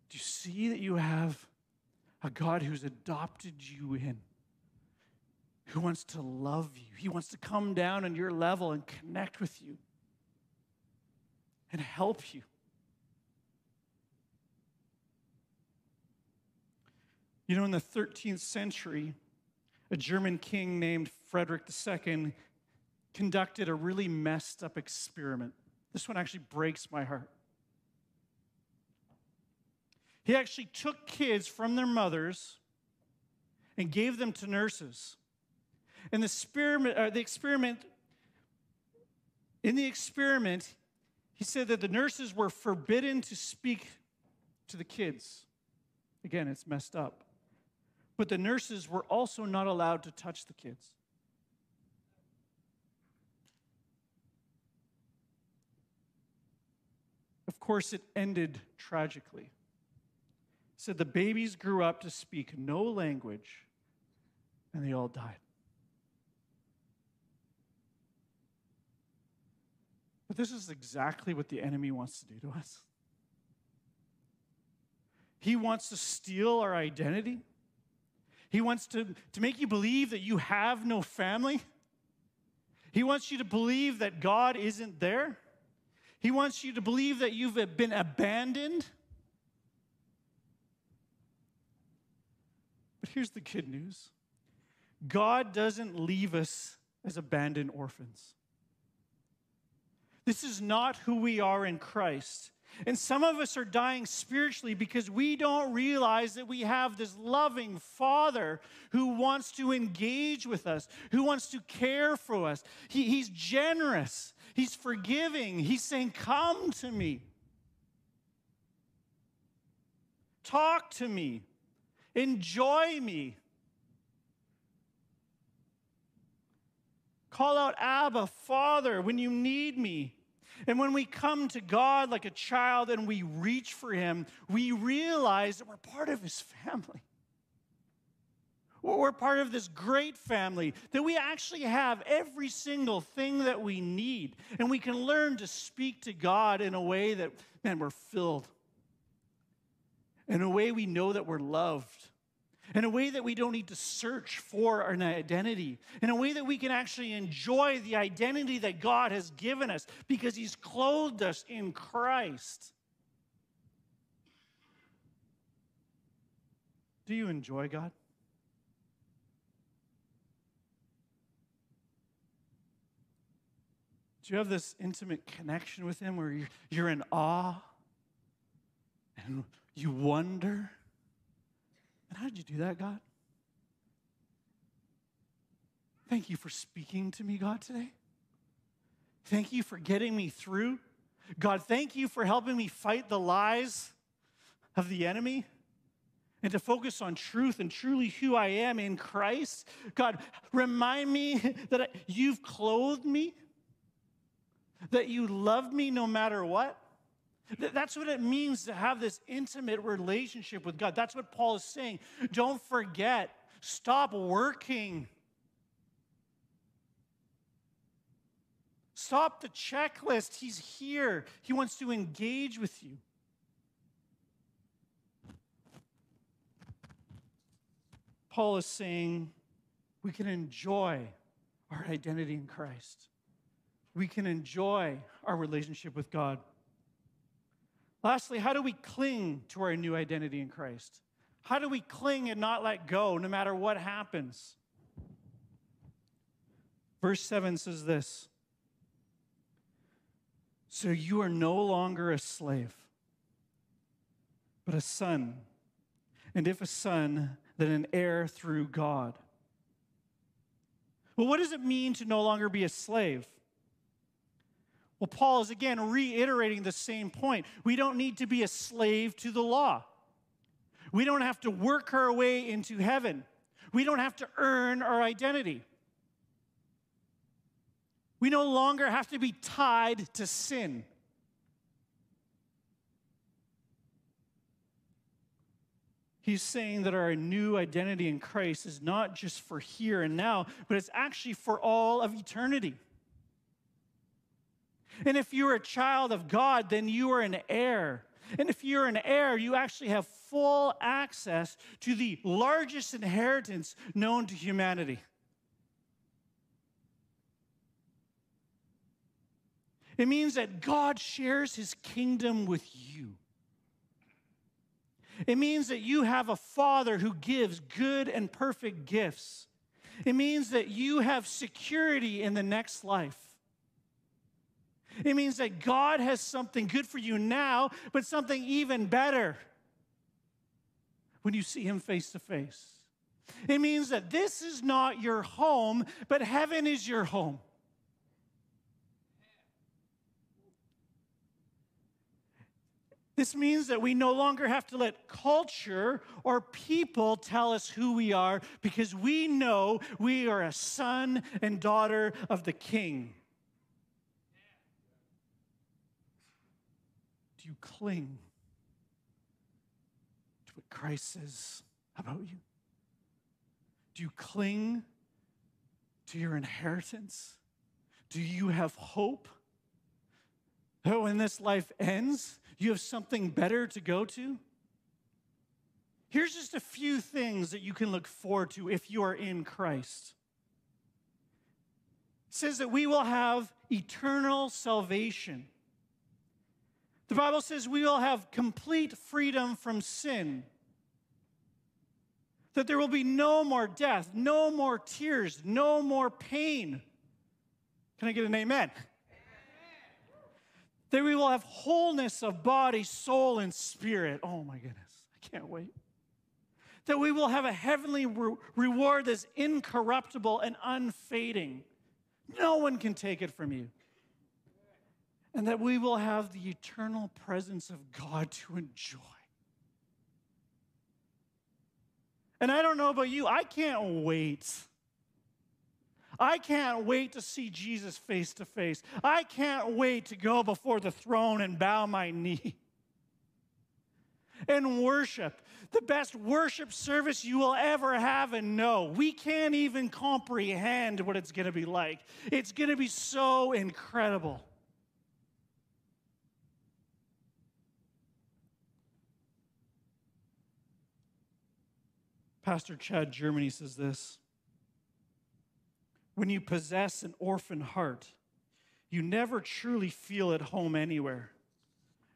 Do 0.09 0.17
you 0.17 0.23
see 0.23 0.69
that 0.69 0.79
you 0.79 0.95
have 0.95 1.45
a 2.23 2.29
God 2.29 2.61
who's 2.61 2.83
adopted 2.83 3.55
you 3.57 3.95
in? 3.95 4.19
Who 5.67 5.81
wants 5.81 6.03
to 6.05 6.21
love 6.21 6.71
you? 6.75 6.95
He 6.97 7.09
wants 7.09 7.27
to 7.29 7.37
come 7.37 7.73
down 7.73 8.05
on 8.05 8.15
your 8.15 8.31
level 8.31 8.71
and 8.71 8.83
connect 8.87 9.41
with 9.41 9.61
you 9.61 9.77
and 11.71 11.81
help 11.81 12.33
you. 12.33 12.41
You 17.47 17.55
know, 17.55 17.65
in 17.65 17.71
the 17.71 17.81
13th 17.81 18.39
century, 18.39 19.13
a 19.91 19.97
German 19.97 20.37
king 20.37 20.79
named 20.79 21.09
Frederick 21.29 21.63
II 21.67 22.33
conducted 23.17 23.67
a 23.67 23.73
really 23.73 24.07
messed 24.07 24.63
up 24.63 24.77
experiment. 24.77 25.51
This 25.91 26.07
one 26.07 26.17
actually 26.17 26.41
breaks 26.51 26.91
my 26.91 27.03
heart. 27.03 27.31
He 30.23 30.35
actually 30.35 30.65
took 30.65 31.07
kids 31.07 31.47
from 31.47 31.75
their 31.75 31.87
mothers 31.87 32.57
and 33.75 33.91
gave 33.91 34.19
them 34.19 34.31
to 34.33 34.45
nurses. 34.45 35.15
And 36.11 36.21
the 36.21 36.27
experiment, 36.27 36.95
uh, 36.95 37.09
the 37.09 37.19
experiment 37.19 37.79
in 39.63 39.75
the 39.75 39.85
experiment, 39.85 40.75
he 41.33 41.43
said 41.43 41.69
that 41.69 41.81
the 41.81 41.87
nurses 41.87 42.35
were 42.35 42.51
forbidden 42.51 43.21
to 43.21 43.35
speak 43.35 43.87
to 44.67 44.77
the 44.77 44.83
kids. 44.83 45.45
Again, 46.23 46.47
it's 46.47 46.67
messed 46.67 46.95
up. 46.95 47.23
But 48.15 48.29
the 48.29 48.37
nurses 48.37 48.87
were 48.87 49.05
also 49.05 49.43
not 49.43 49.65
allowed 49.65 50.03
to 50.03 50.11
touch 50.11 50.45
the 50.45 50.53
kids. 50.53 50.93
Course, 57.67 57.91
it 57.91 58.01
ended 58.15 58.61
tragically. 58.77 59.51
said 60.77 60.97
the 60.97 61.03
babies 61.03 61.57
grew 61.57 61.83
up 61.83 61.99
to 61.99 62.09
speak 62.09 62.57
no 62.57 62.81
language 62.81 63.67
and 64.73 64.87
they 64.87 64.93
all 64.93 65.09
died. 65.09 65.39
But 70.29 70.37
this 70.37 70.51
is 70.51 70.69
exactly 70.69 71.33
what 71.33 71.49
the 71.49 71.61
enemy 71.61 71.91
wants 71.91 72.21
to 72.21 72.25
do 72.25 72.39
to 72.39 72.57
us. 72.57 72.79
He 75.39 75.57
wants 75.57 75.89
to 75.89 75.97
steal 75.97 76.59
our 76.59 76.73
identity. 76.73 77.39
He 78.49 78.61
wants 78.61 78.87
to, 78.87 79.13
to 79.33 79.41
make 79.41 79.59
you 79.59 79.67
believe 79.67 80.11
that 80.11 80.21
you 80.21 80.37
have 80.37 80.85
no 80.85 81.01
family. 81.01 81.59
He 82.93 83.03
wants 83.03 83.29
you 83.29 83.39
to 83.39 83.45
believe 83.45 83.99
that 83.99 84.21
God 84.21 84.55
isn't 84.55 85.01
there. 85.01 85.37
He 86.19 86.31
wants 86.31 86.63
you 86.63 86.73
to 86.73 86.81
believe 86.81 87.19
that 87.19 87.33
you've 87.33 87.77
been 87.77 87.93
abandoned. 87.93 88.85
But 93.01 93.09
here's 93.09 93.29
the 93.29 93.39
good 93.39 93.67
news 93.67 94.09
God 95.07 95.53
doesn't 95.53 95.99
leave 95.99 96.33
us 96.33 96.77
as 97.05 97.17
abandoned 97.17 97.71
orphans. 97.73 98.33
This 100.25 100.43
is 100.43 100.61
not 100.61 100.97
who 100.97 101.21
we 101.21 101.39
are 101.39 101.65
in 101.65 101.77
Christ. 101.77 102.51
And 102.85 102.97
some 102.97 103.23
of 103.23 103.37
us 103.37 103.57
are 103.57 103.65
dying 103.65 104.05
spiritually 104.05 104.75
because 104.75 105.09
we 105.09 105.35
don't 105.35 105.73
realize 105.73 106.35
that 106.35 106.47
we 106.47 106.61
have 106.61 106.97
this 106.97 107.15
loving 107.17 107.79
Father 107.79 108.61
who 108.91 109.17
wants 109.17 109.51
to 109.53 109.71
engage 109.73 110.45
with 110.45 110.67
us, 110.67 110.87
who 111.11 111.23
wants 111.23 111.49
to 111.49 111.59
care 111.61 112.15
for 112.15 112.47
us. 112.47 112.63
He, 112.87 113.03
he's 113.03 113.29
generous, 113.29 114.33
He's 114.53 114.73
forgiving. 114.73 115.59
He's 115.59 115.83
saying, 115.83 116.11
Come 116.11 116.71
to 116.71 116.91
me, 116.91 117.21
talk 120.43 120.89
to 120.95 121.07
me, 121.07 121.43
enjoy 122.15 122.99
me. 122.99 123.37
Call 127.29 127.55
out, 127.55 127.75
Abba, 127.77 128.25
Father, 128.25 128.99
when 128.99 129.19
you 129.19 129.29
need 129.29 129.77
me. 129.77 130.16
And 130.65 130.79
when 130.79 130.93
we 130.93 131.05
come 131.05 131.47
to 131.49 131.61
God 131.61 132.09
like 132.09 132.25
a 132.25 132.31
child 132.31 132.89
and 132.89 133.07
we 133.07 133.21
reach 133.21 133.73
for 133.73 133.91
Him, 133.91 134.25
we 134.49 134.71
realize 134.71 135.57
that 135.57 135.67
we're 135.67 135.77
part 135.77 136.09
of 136.09 136.21
His 136.21 136.39
family. 136.39 137.03
We're 138.81 139.11
part 139.11 139.39
of 139.39 139.51
this 139.51 139.67
great 139.67 140.17
family 140.17 140.73
that 140.91 141.03
we 141.03 141.17
actually 141.17 141.61
have 141.61 142.01
every 142.05 142.47
single 142.47 143.01
thing 143.01 143.39
that 143.39 143.61
we 143.61 143.81
need. 143.81 144.35
And 144.59 144.69
we 144.69 144.79
can 144.79 144.95
learn 144.95 145.37
to 145.37 145.47
speak 145.47 146.03
to 146.03 146.13
God 146.13 146.61
in 146.61 146.73
a 146.73 146.81
way 146.81 147.13
that, 147.15 147.31
man, 147.63 147.79
we're 147.79 147.89
filled. 147.89 148.47
In 150.27 150.41
a 150.41 150.49
way 150.49 150.71
we 150.71 150.85
know 150.85 151.13
that 151.13 151.25
we're 151.25 151.39
loved 151.39 152.07
in 152.75 152.83
a 152.83 152.89
way 152.89 153.09
that 153.09 153.23
we 153.23 153.35
don't 153.35 153.51
need 153.51 153.67
to 153.67 153.75
search 153.75 154.39
for 154.39 154.81
an 154.81 155.01
identity, 155.01 155.79
in 156.01 156.09
a 156.09 156.15
way 156.15 156.33
that 156.33 156.45
we 156.45 156.57
can 156.57 156.71
actually 156.71 157.13
enjoy 157.13 157.79
the 157.83 157.95
identity 157.95 158.59
that 158.59 158.81
God 158.81 159.11
has 159.11 159.31
given 159.31 159.69
us 159.71 159.85
because 160.07 160.35
He's 160.35 160.55
clothed 160.55 161.23
us 161.23 161.45
in 161.47 161.71
Christ. 161.71 162.73
Do 167.05 167.15
you 167.15 167.29
enjoy 167.29 167.69
God? 167.69 167.91
Do 174.23 174.33
you 174.33 174.39
have 174.39 174.49
this 174.49 174.75
intimate 174.77 175.25
connection 175.25 175.85
with 175.85 176.01
Him 176.01 176.17
where 176.17 176.35
you're 176.69 176.89
in 176.89 177.01
awe 177.13 177.61
and 179.25 179.45
you 179.73 179.89
wonder? 179.89 180.69
And 182.09 182.17
how 182.17 182.25
did 182.25 182.37
you 182.37 182.43
do 182.43 182.57
that, 182.57 182.77
God? 182.77 182.99
Thank 186.09 186.29
you 186.29 186.37
for 186.37 186.49
speaking 186.49 187.11
to 187.11 187.23
me, 187.23 187.37
God, 187.37 187.61
today. 187.61 187.91
Thank 189.25 189.51
you 189.51 189.61
for 189.61 189.77
getting 189.77 190.15
me 190.15 190.29
through. 190.29 190.79
God, 191.37 191.63
thank 191.63 191.95
you 191.95 192.07
for 192.07 192.23
helping 192.23 192.55
me 192.55 192.69
fight 192.69 193.09
the 193.09 193.19
lies 193.19 193.91
of 194.77 194.87
the 194.87 195.05
enemy 195.05 195.45
and 196.41 196.51
to 196.51 196.59
focus 196.59 197.01
on 197.01 197.15
truth 197.15 197.59
and 197.59 197.69
truly 197.69 198.07
who 198.07 198.35
I 198.35 198.47
am 198.47 198.79
in 198.79 198.95
Christ. 198.95 199.67
God, 199.95 200.19
remind 200.53 201.11
me 201.11 201.55
that 201.69 201.93
you've 202.05 202.41
clothed 202.41 203.03
me, 203.03 203.33
that 204.91 205.09
you 205.09 205.27
love 205.27 205.73
me 205.73 205.91
no 205.91 206.07
matter 206.07 206.45
what. 206.45 206.77
That's 207.59 207.95
what 207.95 208.07
it 208.07 208.21
means 208.21 208.65
to 208.65 208.73
have 208.73 208.99
this 208.99 209.19
intimate 209.27 209.81
relationship 209.81 210.65
with 210.65 210.77
God. 210.77 210.95
That's 210.95 211.15
what 211.15 211.31
Paul 211.31 211.55
is 211.55 211.63
saying. 211.63 211.99
Don't 212.31 212.61
forget, 212.63 213.29
stop 213.61 214.13
working. 214.13 215.07
Stop 218.93 219.41
the 219.41 219.49
checklist. 219.49 220.35
He's 220.35 220.57
here, 220.57 221.25
He 221.41 221.53
wants 221.53 221.77
to 221.79 221.91
engage 221.91 222.59
with 222.59 222.83
you. 222.83 222.97
Paul 228.29 228.57
is 228.57 228.65
saying 228.65 229.31
we 230.03 230.11
can 230.11 230.27
enjoy 230.27 231.07
our 231.71 231.85
identity 231.89 232.35
in 232.35 232.45
Christ. 232.45 233.09
We 233.95 234.07
can 234.07 234.27
enjoy 234.27 234.99
our 235.23 235.35
relationship 235.35 235.95
with 235.95 236.11
God. 236.11 236.37
Lastly, 238.03 238.37
how 238.37 238.53
do 238.53 238.61
we 238.61 238.73
cling 238.73 239.43
to 239.49 239.63
our 239.63 239.75
new 239.75 239.95
identity 239.95 240.39
in 240.39 240.49
Christ? 240.49 241.01
How 241.43 241.59
do 241.59 241.69
we 241.69 241.81
cling 241.81 242.29
and 242.29 242.39
not 242.39 242.63
let 242.63 242.87
go 242.87 243.17
no 243.17 243.27
matter 243.27 243.55
what 243.55 243.77
happens? 243.77 244.55
Verse 247.01 247.21
7 247.21 247.57
says 247.57 247.85
this 247.85 248.27
So 250.69 250.89
you 250.89 251.21
are 251.21 251.29
no 251.29 251.55
longer 251.55 252.11
a 252.11 252.19
slave, 252.19 252.75
but 254.65 254.75
a 254.75 254.81
son. 254.81 255.35
And 256.35 256.47
if 256.47 256.61
a 256.61 256.67
son, 256.67 257.37
then 257.57 257.71
an 257.71 257.87
heir 257.93 258.27
through 258.27 258.67
God. 258.67 259.15
Well, 261.15 261.27
what 261.27 261.37
does 261.37 261.51
it 261.51 261.61
mean 261.61 261.93
to 261.95 262.05
no 262.05 262.21
longer 262.21 262.47
be 262.47 262.63
a 262.63 262.69
slave? 262.69 263.27
Well, 264.99 265.07
Paul 265.07 265.41
is 265.41 265.49
again 265.49 265.89
reiterating 265.91 266.63
the 266.63 266.71
same 266.71 267.09
point. 267.09 267.45
We 267.63 267.75
don't 267.75 267.97
need 267.97 268.17
to 268.17 268.27
be 268.27 268.43
a 268.43 268.47
slave 268.47 269.15
to 269.17 269.31
the 269.31 269.43
law. 269.43 269.83
We 270.91 271.05
don't 271.05 271.21
have 271.21 271.39
to 271.41 271.51
work 271.51 271.93
our 271.93 272.11
way 272.11 272.49
into 272.49 272.77
heaven. 272.77 273.23
We 273.73 273.83
don't 273.83 273.99
have 273.99 274.15
to 274.17 274.27
earn 274.37 274.81
our 274.81 275.01
identity. 275.01 275.63
We 278.19 278.29
no 278.29 278.49
longer 278.49 278.89
have 278.89 279.07
to 279.09 279.19
be 279.19 279.33
tied 279.33 280.11
to 280.15 280.25
sin. 280.25 280.83
He's 286.21 286.41
saying 286.41 286.83
that 286.83 286.93
our 286.93 287.15
new 287.15 287.55
identity 287.55 288.09
in 288.09 288.19
Christ 288.19 288.65
is 288.65 288.81
not 288.81 289.15
just 289.15 289.41
for 289.41 289.59
here 289.59 290.01
and 290.01 290.17
now, 290.17 290.47
but 290.67 290.75
it's 290.75 290.89
actually 290.93 291.33
for 291.33 291.57
all 291.61 292.01
of 292.01 292.13
eternity. 292.13 292.73
And 295.05 295.17
if 295.17 295.33
you're 295.33 295.55
a 295.55 295.59
child 295.59 296.11
of 296.11 296.27
God, 296.27 296.69
then 296.69 296.87
you 296.89 297.11
are 297.11 297.21
an 297.21 297.37
heir. 297.49 298.03
And 298.37 298.49
if 298.49 298.63
you're 298.63 298.85
an 298.85 298.97
heir, 298.97 299.37
you 299.37 299.55
actually 299.55 299.89
have 299.89 300.07
full 300.07 300.73
access 300.81 301.55
to 301.81 301.95
the 301.95 302.19
largest 302.23 302.93
inheritance 302.93 303.75
known 303.93 304.25
to 304.27 304.35
humanity. 304.35 304.99
It 309.97 310.07
means 310.07 310.35
that 310.35 310.61
God 310.61 310.99
shares 310.99 311.55
his 311.55 311.73
kingdom 311.81 312.45
with 312.45 312.63
you. 312.73 313.13
It 315.25 315.37
means 315.37 315.69
that 315.69 315.79
you 315.79 316.03
have 316.03 316.29
a 316.29 316.35
father 316.35 316.99
who 316.99 317.15
gives 317.15 317.59
good 317.59 318.07
and 318.07 318.31
perfect 318.31 318.85
gifts. 318.85 319.47
It 320.05 320.13
means 320.13 320.51
that 320.51 320.67
you 320.67 320.99
have 320.99 321.25
security 321.25 322.21
in 322.21 322.35
the 322.35 322.43
next 322.43 322.83
life. 322.83 323.17
It 325.03 325.15
means 325.15 325.37
that 325.37 325.59
God 325.59 325.99
has 325.99 326.21
something 326.21 326.67
good 326.67 326.87
for 326.87 326.97
you 326.97 327.17
now, 327.17 327.71
but 327.91 328.05
something 328.05 328.43
even 328.43 328.87
better 328.87 329.37
when 331.21 331.33
you 331.33 331.41
see 331.41 331.63
Him 331.63 331.79
face 331.79 332.11
to 332.11 332.19
face. 332.19 332.65
It 333.47 333.59
means 333.59 333.89
that 333.89 334.09
this 334.09 334.41
is 334.41 334.63
not 334.63 335.01
your 335.01 335.21
home, 335.21 335.85
but 336.07 336.21
heaven 336.21 336.65
is 336.65 336.87
your 336.87 337.03
home. 337.03 337.39
This 343.17 343.35
means 343.35 343.67
that 343.67 343.81
we 343.81 343.95
no 343.95 344.13
longer 344.13 344.47
have 344.47 344.67
to 344.67 344.77
let 344.77 345.07
culture 345.07 346.01
or 346.23 346.39
people 346.39 347.17
tell 347.17 347.51
us 347.51 347.67
who 347.67 347.93
we 347.93 348.13
are 348.13 348.41
because 348.61 348.93
we 348.93 349.27
know 349.27 349.79
we 349.97 350.27
are 350.27 350.43
a 350.43 350.51
son 350.51 351.23
and 351.41 351.59
daughter 351.59 352.13
of 352.29 352.43
the 352.43 352.53
King. 352.53 353.15
You 357.47 357.55
cling 357.61 358.19
to 360.47 360.53
what 360.55 360.69
Christ 360.69 361.13
says 361.13 361.63
about 361.97 362.19
you? 362.19 362.39
Do 363.95 364.03
you 364.03 364.11
cling 364.17 364.83
to 366.07 366.19
your 366.19 366.35
inheritance? 366.35 367.35
Do 368.09 368.21
you 368.21 368.49
have 368.49 368.75
hope 368.75 369.27
that 370.83 371.01
when 371.01 371.17
this 371.17 371.39
life 371.39 371.71
ends, 371.79 372.39
you 372.57 372.69
have 372.69 372.81
something 372.81 373.29
better 373.29 373.65
to 373.67 373.81
go 373.81 374.05
to? 374.05 374.37
Here's 376.09 376.33
just 376.33 376.53
a 376.53 376.59
few 376.59 377.01
things 377.01 377.51
that 377.51 377.61
you 377.61 377.73
can 377.73 377.91
look 377.91 378.07
forward 378.07 378.51
to 378.51 378.69
if 378.69 378.91
you 378.91 379.03
are 379.03 379.13
in 379.13 379.43
Christ. 379.43 380.13
It 382.29 382.35
says 382.35 382.57
that 382.59 382.71
we 382.71 382.87
will 382.87 383.03
have 383.03 383.53
eternal 383.71 384.49
salvation. 384.49 385.47
The 387.07 387.15
Bible 387.15 387.41
says 387.41 387.67
we 387.67 387.83
will 387.83 387.99
have 387.99 388.31
complete 388.31 388.97
freedom 388.97 389.55
from 389.55 389.81
sin. 389.81 390.43
That 392.53 392.67
there 392.67 392.77
will 392.77 392.87
be 392.87 393.03
no 393.03 393.43
more 393.43 393.67
death, 393.67 394.09
no 394.13 394.51
more 394.51 394.79
tears, 394.79 395.41
no 395.43 395.81
more 395.81 396.09
pain. 396.09 396.81
Can 397.99 398.07
I 398.07 398.11
get 398.11 398.25
an 398.25 398.35
amen? 398.35 398.71
that 400.89 401.03
we 401.03 401.15
will 401.15 401.29
have 401.29 401.43
wholeness 401.43 402.23
of 402.23 402.43
body, 402.43 402.83
soul, 402.83 403.39
and 403.39 403.53
spirit. 403.53 404.19
Oh 404.23 404.43
my 404.43 404.57
goodness, 404.57 405.03
I 405.13 405.27
can't 405.27 405.47
wait. 405.47 405.73
That 406.85 406.99
we 406.99 407.11
will 407.11 407.27
have 407.27 407.45
a 407.45 407.51
heavenly 407.51 408.05
re- 408.05 408.35
reward 408.55 409.05
that's 409.05 409.27
incorruptible 409.35 410.39
and 410.39 410.55
unfading. 410.63 411.63
No 412.39 412.57
one 412.57 412.77
can 412.77 412.93
take 412.93 413.21
it 413.21 413.31
from 413.31 413.51
you. 413.51 413.69
And 415.37 415.47
that 415.47 415.61
we 415.61 415.77
will 415.77 415.95
have 415.95 416.33
the 416.33 416.49
eternal 416.49 417.09
presence 417.25 417.69
of 417.69 417.93
God 417.93 418.31
to 418.31 418.57
enjoy. 418.57 418.99
And 422.41 422.51
I 422.51 422.61
don't 422.61 422.75
know 422.75 422.89
about 422.89 423.09
you, 423.09 423.25
I 423.25 423.43
can't 423.43 424.03
wait 424.03 424.45
I 426.19 426.37
can't 426.37 426.85
wait 426.85 427.13
to 427.13 427.21
see 427.21 427.49
Jesus 427.49 427.97
face 427.97 428.33
to 428.33 428.45
face. 428.45 428.81
I 429.03 429.23
can't 429.23 429.73
wait 429.73 430.05
to 430.05 430.15
go 430.15 430.43
before 430.43 430.79
the 430.79 430.91
throne 430.91 431.41
and 431.41 431.59
bow 431.59 431.85
my 431.85 432.11
knee 432.11 432.55
and 434.47 434.83
worship. 434.83 435.41
The 435.71 435.81
best 435.81 436.15
worship 436.15 436.71
service 436.71 437.25
you 437.25 437.39
will 437.39 437.55
ever 437.55 437.99
have 437.99 438.33
and 438.33 438.55
know. 438.55 438.85
We 438.85 439.11
can't 439.11 439.53
even 439.53 439.89
comprehend 439.89 441.01
what 441.01 441.17
it's 441.17 441.31
going 441.31 441.47
to 441.47 441.51
be 441.51 441.65
like. 441.65 441.99
It's 442.31 442.51
going 442.51 442.69
to 442.69 442.77
be 442.77 442.87
so 442.87 443.51
incredible. 443.51 444.41
Pastor 452.47 452.77
Chad 452.77 453.11
Germany 453.11 453.49
says 453.49 453.75
this 453.75 454.19
when 456.15 456.29
you 456.29 456.39
possess 456.39 457.03
an 457.03 457.13
orphan 457.19 457.59
heart, 457.59 458.13
you 458.89 459.01
never 459.01 459.41
truly 459.41 459.89
feel 459.89 460.31
at 460.31 460.41
home 460.41 460.73
anywhere. 460.73 461.31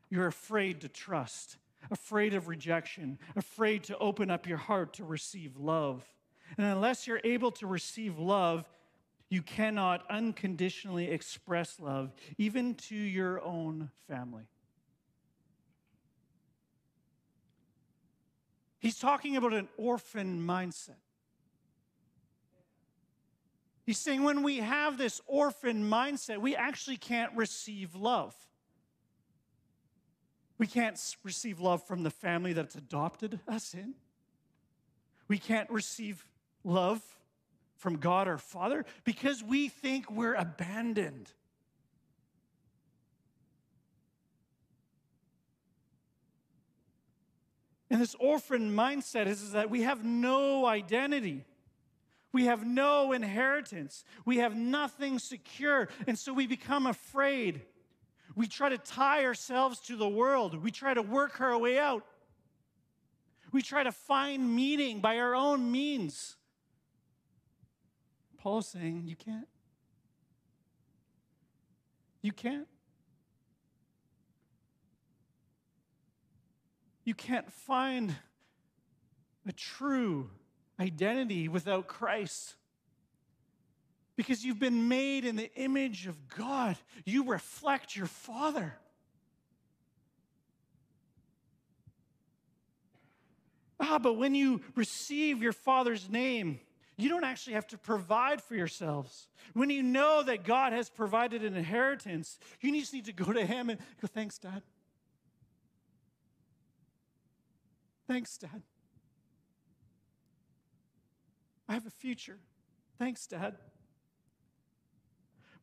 You're 0.10 0.28
afraid 0.28 0.80
to 0.82 0.88
trust, 0.88 1.58
afraid 1.92 2.34
of 2.34 2.48
rejection, 2.48 3.20
afraid 3.36 3.84
to 3.84 3.98
open 3.98 4.32
up 4.32 4.48
your 4.48 4.58
heart 4.58 4.94
to 4.94 5.04
receive 5.04 5.58
love. 5.58 6.06
And 6.58 6.66
unless 6.66 7.08
you're 7.08 7.20
able 7.26 7.52
to 7.52 7.68
receive 7.68 8.18
love, 8.18 8.64
you 9.28 9.42
cannot 9.42 10.10
unconditionally 10.10 11.12
express 11.12 11.78
love, 11.78 12.14
even 12.38 12.76
to 12.76 12.96
your 12.96 13.44
own 13.44 13.92
family. 14.08 14.48
He's 18.82 18.98
talking 18.98 19.38
about 19.38 19.54
an 19.54 19.70
orphan 19.78 20.42
mindset. 20.42 20.98
He's 23.86 24.00
saying 24.00 24.24
when 24.24 24.42
we 24.42 24.58
have 24.58 24.98
this 24.98 25.22
orphan 25.28 25.88
mindset, 25.88 26.40
we 26.40 26.56
actually 26.56 26.98
can't 26.98 27.32
receive 27.36 27.94
love. 27.94 28.36
We 30.58 30.66
can't 30.66 31.00
receive 31.24 31.60
love 31.60 31.84
from 31.86 32.02
the 32.02 32.10
family 32.10 32.54
that's 32.54 32.74
adopted 32.74 33.40
us 33.48 33.76
in. 33.76 33.94
We 35.28 35.38
can't 35.38 35.70
receive 35.70 36.26
love 36.64 37.04
from 37.78 37.98
God 37.98 38.28
our 38.28 38.40
Father 38.40 38.86
because 39.04 39.44
we 39.44 39.70
think 39.70 40.10
we're 40.10 40.34
abandoned. 40.34 41.32
And 47.92 48.00
this 48.00 48.16
orphan 48.22 48.74
mindset 48.74 49.28
is, 49.28 49.42
is 49.42 49.52
that 49.52 49.70
we 49.70 49.82
have 49.82 50.06
no 50.06 50.66
identity. 50.66 51.44
We 52.32 52.46
have 52.46 52.66
no 52.66 53.12
inheritance. 53.12 54.06
We 54.24 54.38
have 54.38 54.56
nothing 54.56 55.20
secure. 55.20 55.90
And 56.08 56.18
so 56.18 56.32
we 56.32 56.48
become 56.48 56.88
afraid. 56.88 57.64
We 58.34 58.48
try 58.48 58.70
to 58.70 58.78
tie 58.78 59.26
ourselves 59.26 59.82
to 59.82 59.98
the 59.98 60.08
world. 60.08 60.64
We 60.64 60.72
try 60.72 60.94
to 60.94 61.02
work 61.02 61.42
our 61.42 61.58
way 61.58 61.78
out. 61.78 62.06
We 63.52 63.62
try 63.62 63.84
to 63.84 63.92
find 63.92 64.56
meaning 64.56 65.02
by 65.02 65.18
our 65.18 65.36
own 65.36 65.70
means. 65.70 66.38
Paul 68.38 68.60
is 68.60 68.68
saying, 68.68 69.04
You 69.06 69.18
can't. 69.18 69.50
You 72.22 72.32
can't. 72.32 72.68
You 77.12 77.16
can't 77.16 77.52
find 77.52 78.16
a 79.46 79.52
true 79.52 80.30
identity 80.80 81.50
without 81.50 81.86
Christ. 81.86 82.56
Because 84.16 84.46
you've 84.46 84.62
been 84.62 84.88
made 84.88 85.26
in 85.26 85.36
the 85.36 85.54
image 85.56 86.08
of 86.08 86.30
God, 86.30 86.78
you 87.04 87.26
reflect 87.26 87.98
your 87.98 88.06
Father. 88.06 88.78
Ah, 93.78 94.00
but 94.00 94.14
when 94.14 94.34
you 94.34 94.62
receive 94.78 95.44
your 95.44 95.52
Father's 95.52 96.10
name, 96.10 96.62
you 96.96 97.10
don't 97.10 97.26
actually 97.26 97.56
have 97.56 97.68
to 97.68 97.78
provide 97.78 98.42
for 98.42 98.56
yourselves. 98.56 99.28
When 99.52 99.70
you 99.70 99.84
know 99.84 100.24
that 100.24 100.46
God 100.46 100.72
has 100.72 100.90
provided 100.90 101.44
an 101.44 101.58
inheritance, 101.58 102.40
you 102.62 102.72
just 102.80 102.94
need 102.94 103.04
to 103.04 103.14
go 103.14 103.34
to 103.34 103.46
Him 103.46 103.70
and 103.70 103.82
go, 104.02 104.08
Thanks, 104.08 104.38
Dad. 104.38 104.62
Thanks, 108.12 108.36
Dad. 108.36 108.62
I 111.70 111.74
have 111.76 111.86
a 111.86 111.90
future. 111.90 112.40
Thanks, 113.00 113.26
Dad. 113.26 113.56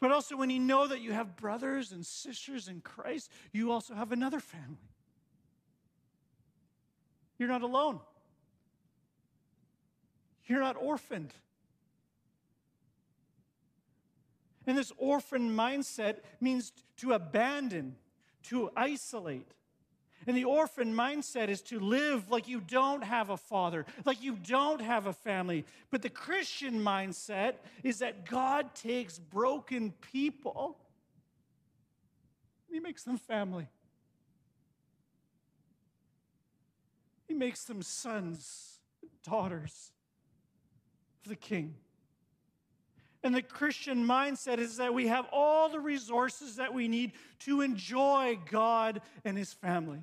But 0.01 0.12
also, 0.12 0.34
when 0.34 0.49
you 0.49 0.59
know 0.59 0.86
that 0.86 1.03
you 1.03 1.12
have 1.12 1.36
brothers 1.36 1.92
and 1.92 2.07
sisters 2.07 2.66
in 2.66 2.80
Christ, 2.80 3.30
you 3.53 3.70
also 3.70 3.92
have 3.92 4.12
another 4.12 4.40
family. 4.40 4.88
You're 7.38 7.51
not 7.51 7.61
alone. 7.61 8.01
You're 10.46 10.61
not 10.61 10.76
orphaned. 10.80 11.34
And 14.66 14.78
this 14.78 14.90
orphan 14.96 15.55
mindset 15.55 16.20
means 16.40 16.72
to 16.96 17.12
abandon, 17.12 17.96
to 18.44 18.70
isolate. 18.74 19.53
And 20.29 20.37
the 20.37 20.45
orphan 20.45 20.95
mindset 20.95 21.49
is 21.49 21.62
to 21.62 21.81
live 21.81 22.31
like 22.31 22.49
you 22.49 22.61
don't 22.61 23.03
have 23.03 23.31
a 23.31 23.39
father, 23.39 23.87
like 24.05 24.22
you 24.22 24.37
don't 24.37 24.83
have 24.83 25.07
a 25.07 25.12
family. 25.14 25.64
But 25.91 26.03
the 26.03 26.11
Christian 26.11 26.81
mindset 26.81 27.55
is 27.83 28.01
that 28.01 28.26
God 28.26 28.74
takes 28.74 29.18
broken 29.18 29.95
people 30.12 30.76
and 32.68 32.74
He 32.74 32.81
makes 32.81 33.05
them 33.05 33.16
family. 33.16 33.68
He 37.26 37.33
makes 37.33 37.64
them 37.64 37.81
sons, 37.81 38.81
daughters 39.24 39.93
of 41.24 41.31
the 41.31 41.37
King. 41.37 41.74
And 43.22 43.35
the 43.35 43.41
Christian 43.41 44.05
mindset 44.05 44.59
is 44.59 44.76
that 44.76 44.93
we 44.93 45.07
have 45.07 45.26
all 45.33 45.70
the 45.70 45.81
resources 45.81 46.57
that 46.57 46.74
we 46.74 46.87
need 46.87 47.12
to 47.41 47.62
enjoy 47.62 48.39
God 48.51 49.01
and 49.24 49.39
His 49.39 49.55
family. 49.55 50.01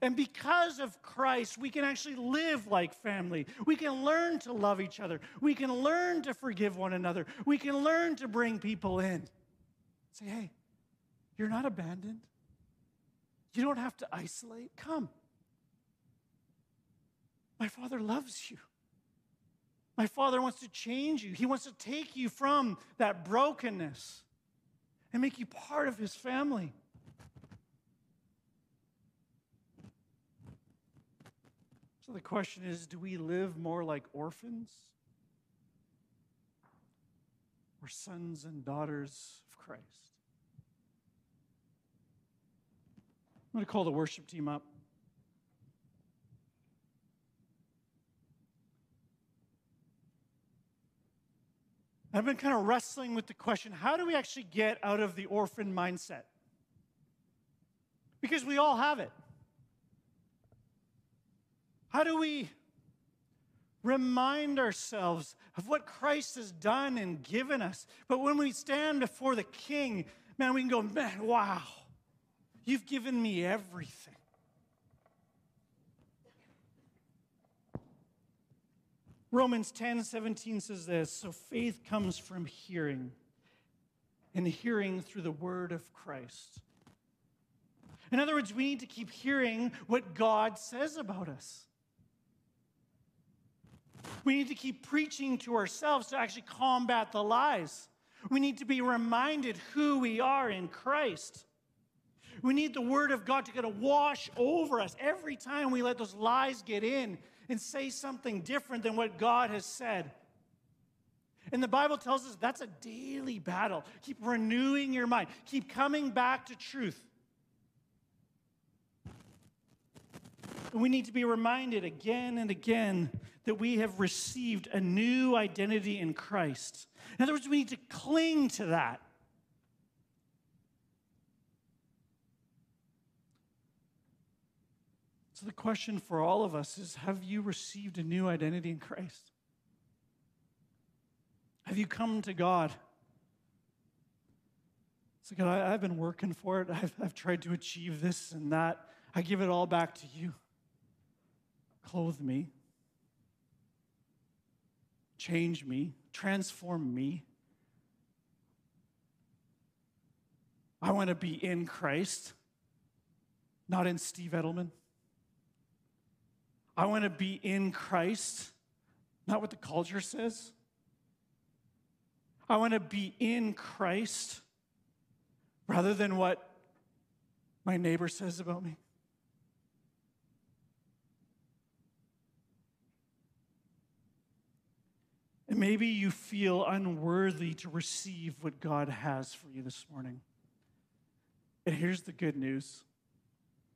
And 0.00 0.16
because 0.16 0.78
of 0.80 1.00
Christ, 1.02 1.58
we 1.58 1.70
can 1.70 1.84
actually 1.84 2.16
live 2.16 2.66
like 2.66 2.94
family. 2.94 3.46
We 3.66 3.76
can 3.76 4.04
learn 4.04 4.38
to 4.40 4.52
love 4.52 4.80
each 4.80 5.00
other. 5.00 5.20
We 5.40 5.54
can 5.54 5.72
learn 5.72 6.22
to 6.22 6.34
forgive 6.34 6.76
one 6.76 6.92
another. 6.92 7.26
We 7.44 7.58
can 7.58 7.78
learn 7.78 8.16
to 8.16 8.28
bring 8.28 8.58
people 8.58 9.00
in. 9.00 9.24
Say, 10.12 10.26
hey, 10.26 10.50
you're 11.36 11.48
not 11.48 11.66
abandoned. 11.66 12.20
You 13.54 13.62
don't 13.62 13.78
have 13.78 13.96
to 13.98 14.08
isolate. 14.12 14.72
Come. 14.76 15.08
My 17.60 17.68
Father 17.68 18.00
loves 18.00 18.50
you. 18.50 18.58
My 19.96 20.06
Father 20.06 20.42
wants 20.42 20.60
to 20.60 20.68
change 20.68 21.22
you. 21.22 21.32
He 21.32 21.46
wants 21.46 21.64
to 21.64 21.72
take 21.78 22.16
you 22.16 22.28
from 22.28 22.78
that 22.98 23.24
brokenness 23.24 24.22
and 25.12 25.22
make 25.22 25.38
you 25.38 25.46
part 25.46 25.86
of 25.86 25.96
His 25.96 26.14
family. 26.14 26.72
So 32.06 32.12
the 32.12 32.20
question 32.20 32.64
is 32.64 32.86
do 32.86 32.98
we 32.98 33.16
live 33.16 33.56
more 33.56 33.82
like 33.82 34.04
orphans 34.12 34.70
or 37.82 37.88
sons 37.88 38.44
and 38.44 38.64
daughters 38.64 39.40
of 39.48 39.58
Christ? 39.58 40.10
I'm 43.52 43.58
going 43.58 43.64
to 43.64 43.70
call 43.70 43.84
the 43.84 43.90
worship 43.90 44.26
team 44.26 44.48
up. 44.48 44.62
I've 52.12 52.24
been 52.24 52.36
kind 52.36 52.54
of 52.54 52.64
wrestling 52.66 53.14
with 53.14 53.26
the 53.26 53.34
question 53.34 53.72
how 53.72 53.96
do 53.96 54.06
we 54.06 54.14
actually 54.14 54.44
get 54.44 54.78
out 54.82 55.00
of 55.00 55.16
the 55.16 55.24
orphan 55.26 55.74
mindset? 55.74 56.22
Because 58.20 58.44
we 58.44 58.58
all 58.58 58.76
have 58.76 59.00
it. 59.00 59.10
How 61.94 62.02
do 62.02 62.18
we 62.18 62.50
remind 63.84 64.58
ourselves 64.58 65.36
of 65.56 65.68
what 65.68 65.86
Christ 65.86 66.34
has 66.34 66.50
done 66.50 66.98
and 66.98 67.22
given 67.22 67.62
us? 67.62 67.86
But 68.08 68.18
when 68.18 68.36
we 68.36 68.50
stand 68.50 68.98
before 68.98 69.36
the 69.36 69.44
King, 69.44 70.06
man, 70.36 70.54
we 70.54 70.62
can 70.62 70.68
go, 70.68 70.82
man, 70.82 71.24
wow, 71.24 71.62
you've 72.64 72.84
given 72.84 73.22
me 73.22 73.44
everything. 73.44 74.16
Romans 79.30 79.70
10 79.70 80.02
17 80.02 80.60
says 80.60 80.86
this 80.86 81.12
So 81.12 81.30
faith 81.30 81.82
comes 81.88 82.18
from 82.18 82.44
hearing, 82.44 83.12
and 84.34 84.48
hearing 84.48 85.00
through 85.00 85.22
the 85.22 85.30
word 85.30 85.70
of 85.70 85.92
Christ. 85.92 86.58
In 88.10 88.18
other 88.18 88.34
words, 88.34 88.52
we 88.52 88.64
need 88.64 88.80
to 88.80 88.86
keep 88.86 89.10
hearing 89.10 89.70
what 89.86 90.14
God 90.14 90.58
says 90.58 90.96
about 90.96 91.28
us. 91.28 91.66
We 94.24 94.34
need 94.34 94.48
to 94.48 94.54
keep 94.54 94.86
preaching 94.86 95.38
to 95.38 95.54
ourselves 95.56 96.06
to 96.08 96.18
actually 96.18 96.42
combat 96.42 97.12
the 97.12 97.22
lies. 97.22 97.88
We 98.30 98.40
need 98.40 98.58
to 98.58 98.64
be 98.64 98.80
reminded 98.80 99.58
who 99.74 99.98
we 99.98 100.20
are 100.20 100.50
in 100.50 100.68
Christ. 100.68 101.44
We 102.42 102.54
need 102.54 102.74
the 102.74 102.80
Word 102.80 103.10
of 103.10 103.24
God 103.24 103.44
to 103.46 103.52
kind 103.52 103.66
of 103.66 103.80
wash 103.80 104.30
over 104.36 104.80
us 104.80 104.96
every 104.98 105.36
time 105.36 105.70
we 105.70 105.82
let 105.82 105.98
those 105.98 106.14
lies 106.14 106.62
get 106.62 106.82
in 106.84 107.18
and 107.48 107.60
say 107.60 107.90
something 107.90 108.40
different 108.40 108.82
than 108.82 108.96
what 108.96 109.18
God 109.18 109.50
has 109.50 109.64
said. 109.64 110.10
And 111.52 111.62
the 111.62 111.68
Bible 111.68 111.98
tells 111.98 112.26
us 112.26 112.36
that's 112.40 112.62
a 112.62 112.66
daily 112.66 113.38
battle. 113.38 113.84
Keep 114.02 114.18
renewing 114.22 114.92
your 114.92 115.06
mind, 115.06 115.28
keep 115.46 115.68
coming 115.68 116.10
back 116.10 116.46
to 116.46 116.56
truth. 116.56 117.00
We 120.72 120.88
need 120.88 121.04
to 121.04 121.12
be 121.12 121.24
reminded 121.24 121.84
again 121.84 122.38
and 122.38 122.50
again 122.50 123.10
that 123.44 123.56
we 123.56 123.78
have 123.78 124.00
received 124.00 124.68
a 124.72 124.80
new 124.80 125.36
identity 125.36 125.98
in 125.98 126.14
Christ. 126.14 126.86
In 127.18 127.22
other 127.22 127.32
words, 127.32 127.48
we 127.48 127.58
need 127.58 127.68
to 127.68 127.78
cling 127.88 128.48
to 128.50 128.66
that. 128.66 129.00
So, 135.34 135.46
the 135.46 135.52
question 135.52 135.98
for 135.98 136.20
all 136.20 136.44
of 136.44 136.54
us 136.54 136.78
is 136.78 136.94
Have 136.96 137.22
you 137.22 137.42
received 137.42 137.98
a 137.98 138.02
new 138.02 138.28
identity 138.28 138.70
in 138.70 138.78
Christ? 138.78 139.32
Have 141.64 141.76
you 141.76 141.86
come 141.86 142.22
to 142.22 142.32
God? 142.32 142.72
So, 145.22 145.34
God, 145.36 145.48
I, 145.48 145.70
have 145.70 145.80
been 145.80 145.96
working 145.96 146.34
for 146.34 146.60
it. 146.60 146.68
I've, 146.70 146.92
I've 147.02 147.14
tried 147.14 147.42
to 147.42 147.52
achieve 147.52 148.00
this 148.00 148.32
and 148.32 148.52
that. 148.52 148.88
I 149.14 149.22
give 149.22 149.40
it 149.40 149.48
all 149.48 149.66
back 149.66 149.94
to 149.96 150.06
you. 150.14 150.34
Clothe 151.82 152.20
me, 152.20 152.48
change 155.24 155.64
me, 155.64 155.94
transform 156.12 156.94
me. 156.94 157.24
I 160.82 160.92
want 160.92 161.08
to 161.08 161.14
be 161.14 161.32
in 161.32 161.64
Christ, 161.64 162.34
not 163.66 163.86
in 163.86 163.96
Steve 163.96 164.32
Edelman. 164.32 164.68
I 166.76 166.84
want 166.86 167.04
to 167.04 167.10
be 167.10 167.40
in 167.42 167.72
Christ, 167.72 168.50
not 169.26 169.40
what 169.40 169.48
the 169.48 169.56
culture 169.56 170.02
says. 170.02 170.52
I 172.46 172.58
want 172.58 172.74
to 172.74 172.80
be 172.80 173.14
in 173.18 173.54
Christ 173.54 174.42
rather 175.66 175.94
than 175.94 176.18
what 176.18 176.50
my 177.64 177.78
neighbor 177.78 178.08
says 178.08 178.40
about 178.40 178.62
me. 178.62 178.76
And 185.54 185.60
maybe 185.60 185.86
you 185.86 186.10
feel 186.10 186.66
unworthy 186.66 187.54
to 187.54 187.68
receive 187.68 188.34
what 188.40 188.58
God 188.58 188.88
has 188.88 189.32
for 189.32 189.46
you 189.46 189.62
this 189.62 189.86
morning. 189.88 190.20
And 191.64 191.76
here's 191.76 192.00
the 192.00 192.10
good 192.10 192.34
news 192.34 192.82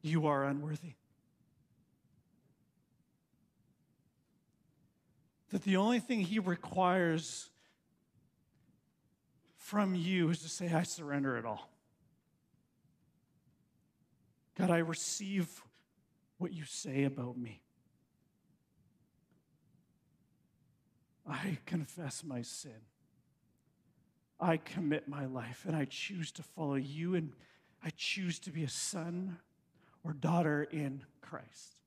you 0.02 0.26
are 0.26 0.42
unworthy. 0.42 0.94
that 5.50 5.62
the 5.62 5.76
only 5.76 6.00
thing 6.00 6.18
He 6.18 6.40
requires 6.40 7.48
from 9.54 9.94
you 9.94 10.30
is 10.30 10.40
to 10.40 10.48
say, 10.48 10.72
I 10.72 10.82
surrender 10.82 11.36
it 11.36 11.44
all. 11.44 11.70
God, 14.58 14.70
I 14.70 14.78
receive 14.78 15.62
what 16.38 16.52
you 16.52 16.64
say 16.64 17.04
about 17.04 17.38
me. 17.38 17.62
I 21.28 21.58
confess 21.66 22.24
my 22.24 22.42
sin. 22.42 22.80
I 24.40 24.56
commit 24.56 25.08
my 25.08 25.26
life 25.26 25.64
and 25.66 25.76
I 25.76 25.84
choose 25.84 26.32
to 26.32 26.42
follow 26.42 26.76
you 26.76 27.14
and 27.14 27.32
I 27.84 27.90
choose 27.96 28.38
to 28.40 28.50
be 28.50 28.64
a 28.64 28.68
son 28.68 29.38
or 30.04 30.12
daughter 30.12 30.62
in 30.70 31.02
Christ. 31.20 31.78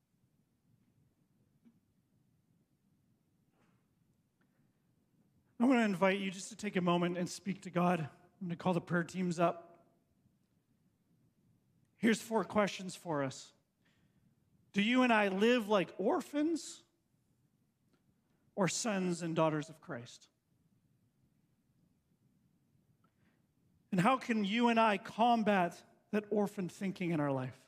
I 5.59 5.65
want 5.65 5.79
to 5.79 5.83
invite 5.83 6.19
you 6.19 6.31
just 6.31 6.49
to 6.49 6.55
take 6.55 6.75
a 6.75 6.81
moment 6.81 7.17
and 7.17 7.29
speak 7.29 7.61
to 7.61 7.69
God. 7.69 7.99
I'm 7.99 8.47
going 8.47 8.49
to 8.49 8.55
call 8.55 8.73
the 8.73 8.81
prayer 8.81 9.03
teams 9.03 9.39
up. 9.39 9.79
Here's 11.97 12.19
four 12.19 12.43
questions 12.43 12.95
for 12.95 13.23
us 13.23 13.53
Do 14.73 14.81
you 14.81 15.03
and 15.03 15.13
I 15.13 15.27
live 15.29 15.69
like 15.69 15.93
orphans 15.97 16.81
or 18.61 18.67
sons 18.67 19.23
and 19.23 19.35
daughters 19.35 19.69
of 19.69 19.81
Christ? 19.81 20.27
And 23.91 23.99
how 23.99 24.17
can 24.17 24.45
you 24.45 24.67
and 24.67 24.79
I 24.79 24.99
combat 24.99 25.73
that 26.11 26.25
orphan 26.29 26.69
thinking 26.69 27.09
in 27.09 27.19
our 27.19 27.31
life? 27.31 27.59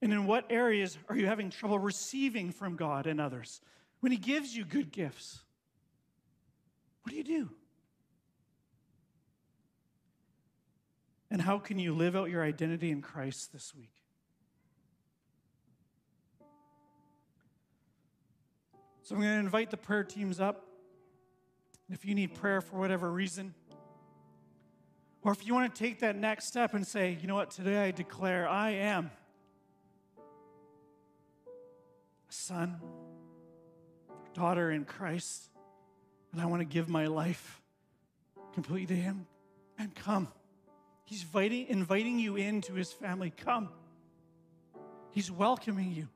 And 0.00 0.10
in 0.10 0.26
what 0.26 0.46
areas 0.48 0.96
are 1.10 1.14
you 1.14 1.26
having 1.26 1.50
trouble 1.50 1.78
receiving 1.78 2.50
from 2.50 2.76
God 2.76 3.06
and 3.06 3.20
others? 3.20 3.60
When 4.00 4.10
He 4.10 4.16
gives 4.16 4.56
you 4.56 4.64
good 4.64 4.90
gifts, 4.90 5.40
what 7.02 7.10
do 7.10 7.18
you 7.18 7.24
do? 7.24 7.50
And 11.30 11.42
how 11.42 11.58
can 11.58 11.78
you 11.78 11.94
live 11.94 12.16
out 12.16 12.30
your 12.30 12.42
identity 12.42 12.90
in 12.90 13.02
Christ 13.02 13.52
this 13.52 13.74
week? 13.74 14.01
So 19.12 19.16
I'm 19.16 19.22
going 19.24 19.34
to 19.34 19.40
invite 19.40 19.70
the 19.70 19.76
prayer 19.76 20.04
teams 20.04 20.40
up. 20.40 20.64
If 21.90 22.06
you 22.06 22.14
need 22.14 22.34
prayer 22.34 22.62
for 22.62 22.78
whatever 22.78 23.12
reason, 23.12 23.52
or 25.22 25.32
if 25.32 25.46
you 25.46 25.52
want 25.52 25.74
to 25.74 25.78
take 25.78 26.00
that 26.00 26.16
next 26.16 26.46
step 26.46 26.72
and 26.72 26.86
say, 26.86 27.18
you 27.20 27.28
know 27.28 27.34
what, 27.34 27.50
today 27.50 27.84
I 27.84 27.90
declare 27.90 28.48
I 28.48 28.70
am 28.70 29.10
a 32.26 32.32
son, 32.32 32.80
daughter 34.32 34.70
in 34.70 34.86
Christ, 34.86 35.50
and 36.32 36.40
I 36.40 36.46
want 36.46 36.60
to 36.60 36.64
give 36.64 36.88
my 36.88 37.06
life 37.06 37.60
completely 38.54 38.96
to 38.96 39.02
Him, 39.02 39.26
and 39.78 39.94
come. 39.94 40.28
He's 41.04 41.22
inviting, 41.22 41.66
inviting 41.66 42.18
you 42.18 42.36
into 42.36 42.72
His 42.72 42.90
family. 42.90 43.30
Come. 43.36 43.68
He's 45.10 45.30
welcoming 45.30 45.92
you. 45.92 46.08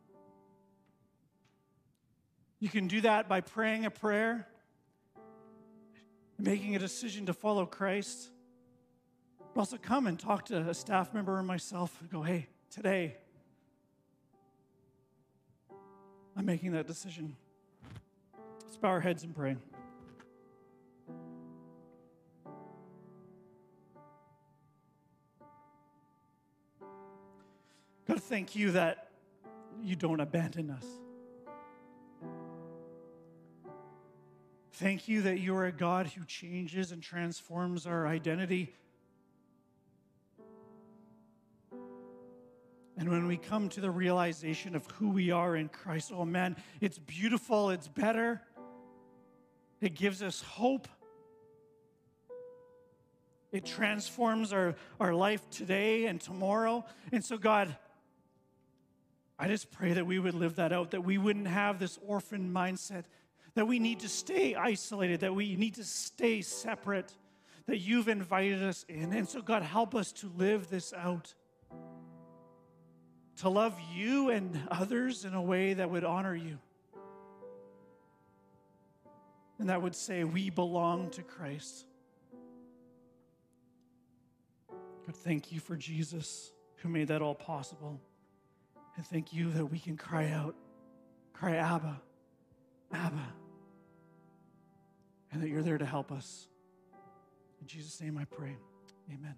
You 2.58 2.68
can 2.68 2.88
do 2.88 3.02
that 3.02 3.28
by 3.28 3.42
praying 3.42 3.84
a 3.84 3.90
prayer, 3.90 4.46
making 6.38 6.74
a 6.74 6.78
decision 6.78 7.26
to 7.26 7.34
follow 7.34 7.66
Christ. 7.66 8.30
But 9.54 9.60
also 9.60 9.76
come 9.76 10.06
and 10.06 10.18
talk 10.18 10.46
to 10.46 10.68
a 10.68 10.74
staff 10.74 11.12
member 11.14 11.36
or 11.36 11.42
myself 11.42 11.96
and 12.00 12.10
go, 12.10 12.22
hey, 12.22 12.46
today 12.70 13.16
I'm 16.36 16.44
making 16.44 16.72
that 16.72 16.86
decision. 16.86 17.36
Let's 18.62 18.76
bow 18.76 18.88
our 18.88 19.00
heads 19.00 19.22
and 19.24 19.34
pray. 19.34 19.56
God, 28.06 28.22
thank 28.22 28.54
you 28.54 28.72
that 28.72 29.10
you 29.82 29.96
don't 29.96 30.20
abandon 30.20 30.70
us. 30.70 30.84
Thank 34.76 35.08
you 35.08 35.22
that 35.22 35.40
you 35.40 35.56
are 35.56 35.64
a 35.64 35.72
God 35.72 36.08
who 36.08 36.22
changes 36.26 36.92
and 36.92 37.02
transforms 37.02 37.86
our 37.86 38.06
identity. 38.06 38.74
And 42.98 43.08
when 43.08 43.26
we 43.26 43.38
come 43.38 43.70
to 43.70 43.80
the 43.80 43.90
realization 43.90 44.76
of 44.76 44.84
who 44.90 45.08
we 45.08 45.30
are 45.30 45.56
in 45.56 45.70
Christ, 45.70 46.12
oh 46.14 46.26
man, 46.26 46.56
it's 46.82 46.98
beautiful, 46.98 47.70
it's 47.70 47.88
better, 47.88 48.42
it 49.80 49.94
gives 49.94 50.22
us 50.22 50.42
hope. 50.42 50.88
It 53.52 53.64
transforms 53.64 54.52
our, 54.52 54.74
our 55.00 55.14
life 55.14 55.48
today 55.48 56.04
and 56.04 56.20
tomorrow. 56.20 56.84
And 57.12 57.24
so, 57.24 57.38
God, 57.38 57.74
I 59.38 59.48
just 59.48 59.70
pray 59.70 59.94
that 59.94 60.06
we 60.06 60.18
would 60.18 60.34
live 60.34 60.56
that 60.56 60.74
out, 60.74 60.90
that 60.90 61.02
we 61.02 61.16
wouldn't 61.16 61.48
have 61.48 61.78
this 61.78 61.98
orphan 62.06 62.52
mindset 62.52 63.04
that 63.56 63.66
we 63.66 63.78
need 63.78 64.00
to 64.00 64.08
stay 64.08 64.54
isolated, 64.54 65.20
that 65.20 65.34
we 65.34 65.56
need 65.56 65.74
to 65.74 65.82
stay 65.84 66.42
separate, 66.42 67.10
that 67.64 67.78
you've 67.78 68.06
invited 68.06 68.62
us 68.62 68.84
in. 68.86 69.14
And 69.14 69.26
so, 69.26 69.40
God, 69.40 69.62
help 69.62 69.94
us 69.94 70.12
to 70.12 70.30
live 70.36 70.68
this 70.68 70.92
out, 70.92 71.32
to 73.38 73.48
love 73.48 73.74
you 73.94 74.28
and 74.28 74.60
others 74.70 75.24
in 75.24 75.32
a 75.32 75.40
way 75.40 75.72
that 75.72 75.88
would 75.88 76.04
honor 76.04 76.34
you. 76.34 76.58
And 79.58 79.70
that 79.70 79.80
would 79.80 79.96
say, 79.96 80.22
We 80.22 80.50
belong 80.50 81.08
to 81.12 81.22
Christ. 81.22 81.86
God, 84.68 85.16
thank 85.16 85.50
you 85.50 85.60
for 85.60 85.76
Jesus 85.76 86.52
who 86.76 86.90
made 86.90 87.08
that 87.08 87.22
all 87.22 87.34
possible. 87.34 87.98
And 88.96 89.06
thank 89.06 89.32
you 89.32 89.50
that 89.52 89.64
we 89.64 89.78
can 89.78 89.96
cry 89.96 90.30
out, 90.30 90.54
cry, 91.32 91.56
Abba, 91.56 92.02
Abba 92.92 93.32
and 95.36 95.44
that 95.44 95.50
you're 95.50 95.62
there 95.62 95.76
to 95.76 95.84
help 95.84 96.12
us. 96.12 96.48
In 97.60 97.66
Jesus' 97.66 98.00
name 98.00 98.16
I 98.16 98.24
pray. 98.24 98.56
Amen. 99.12 99.34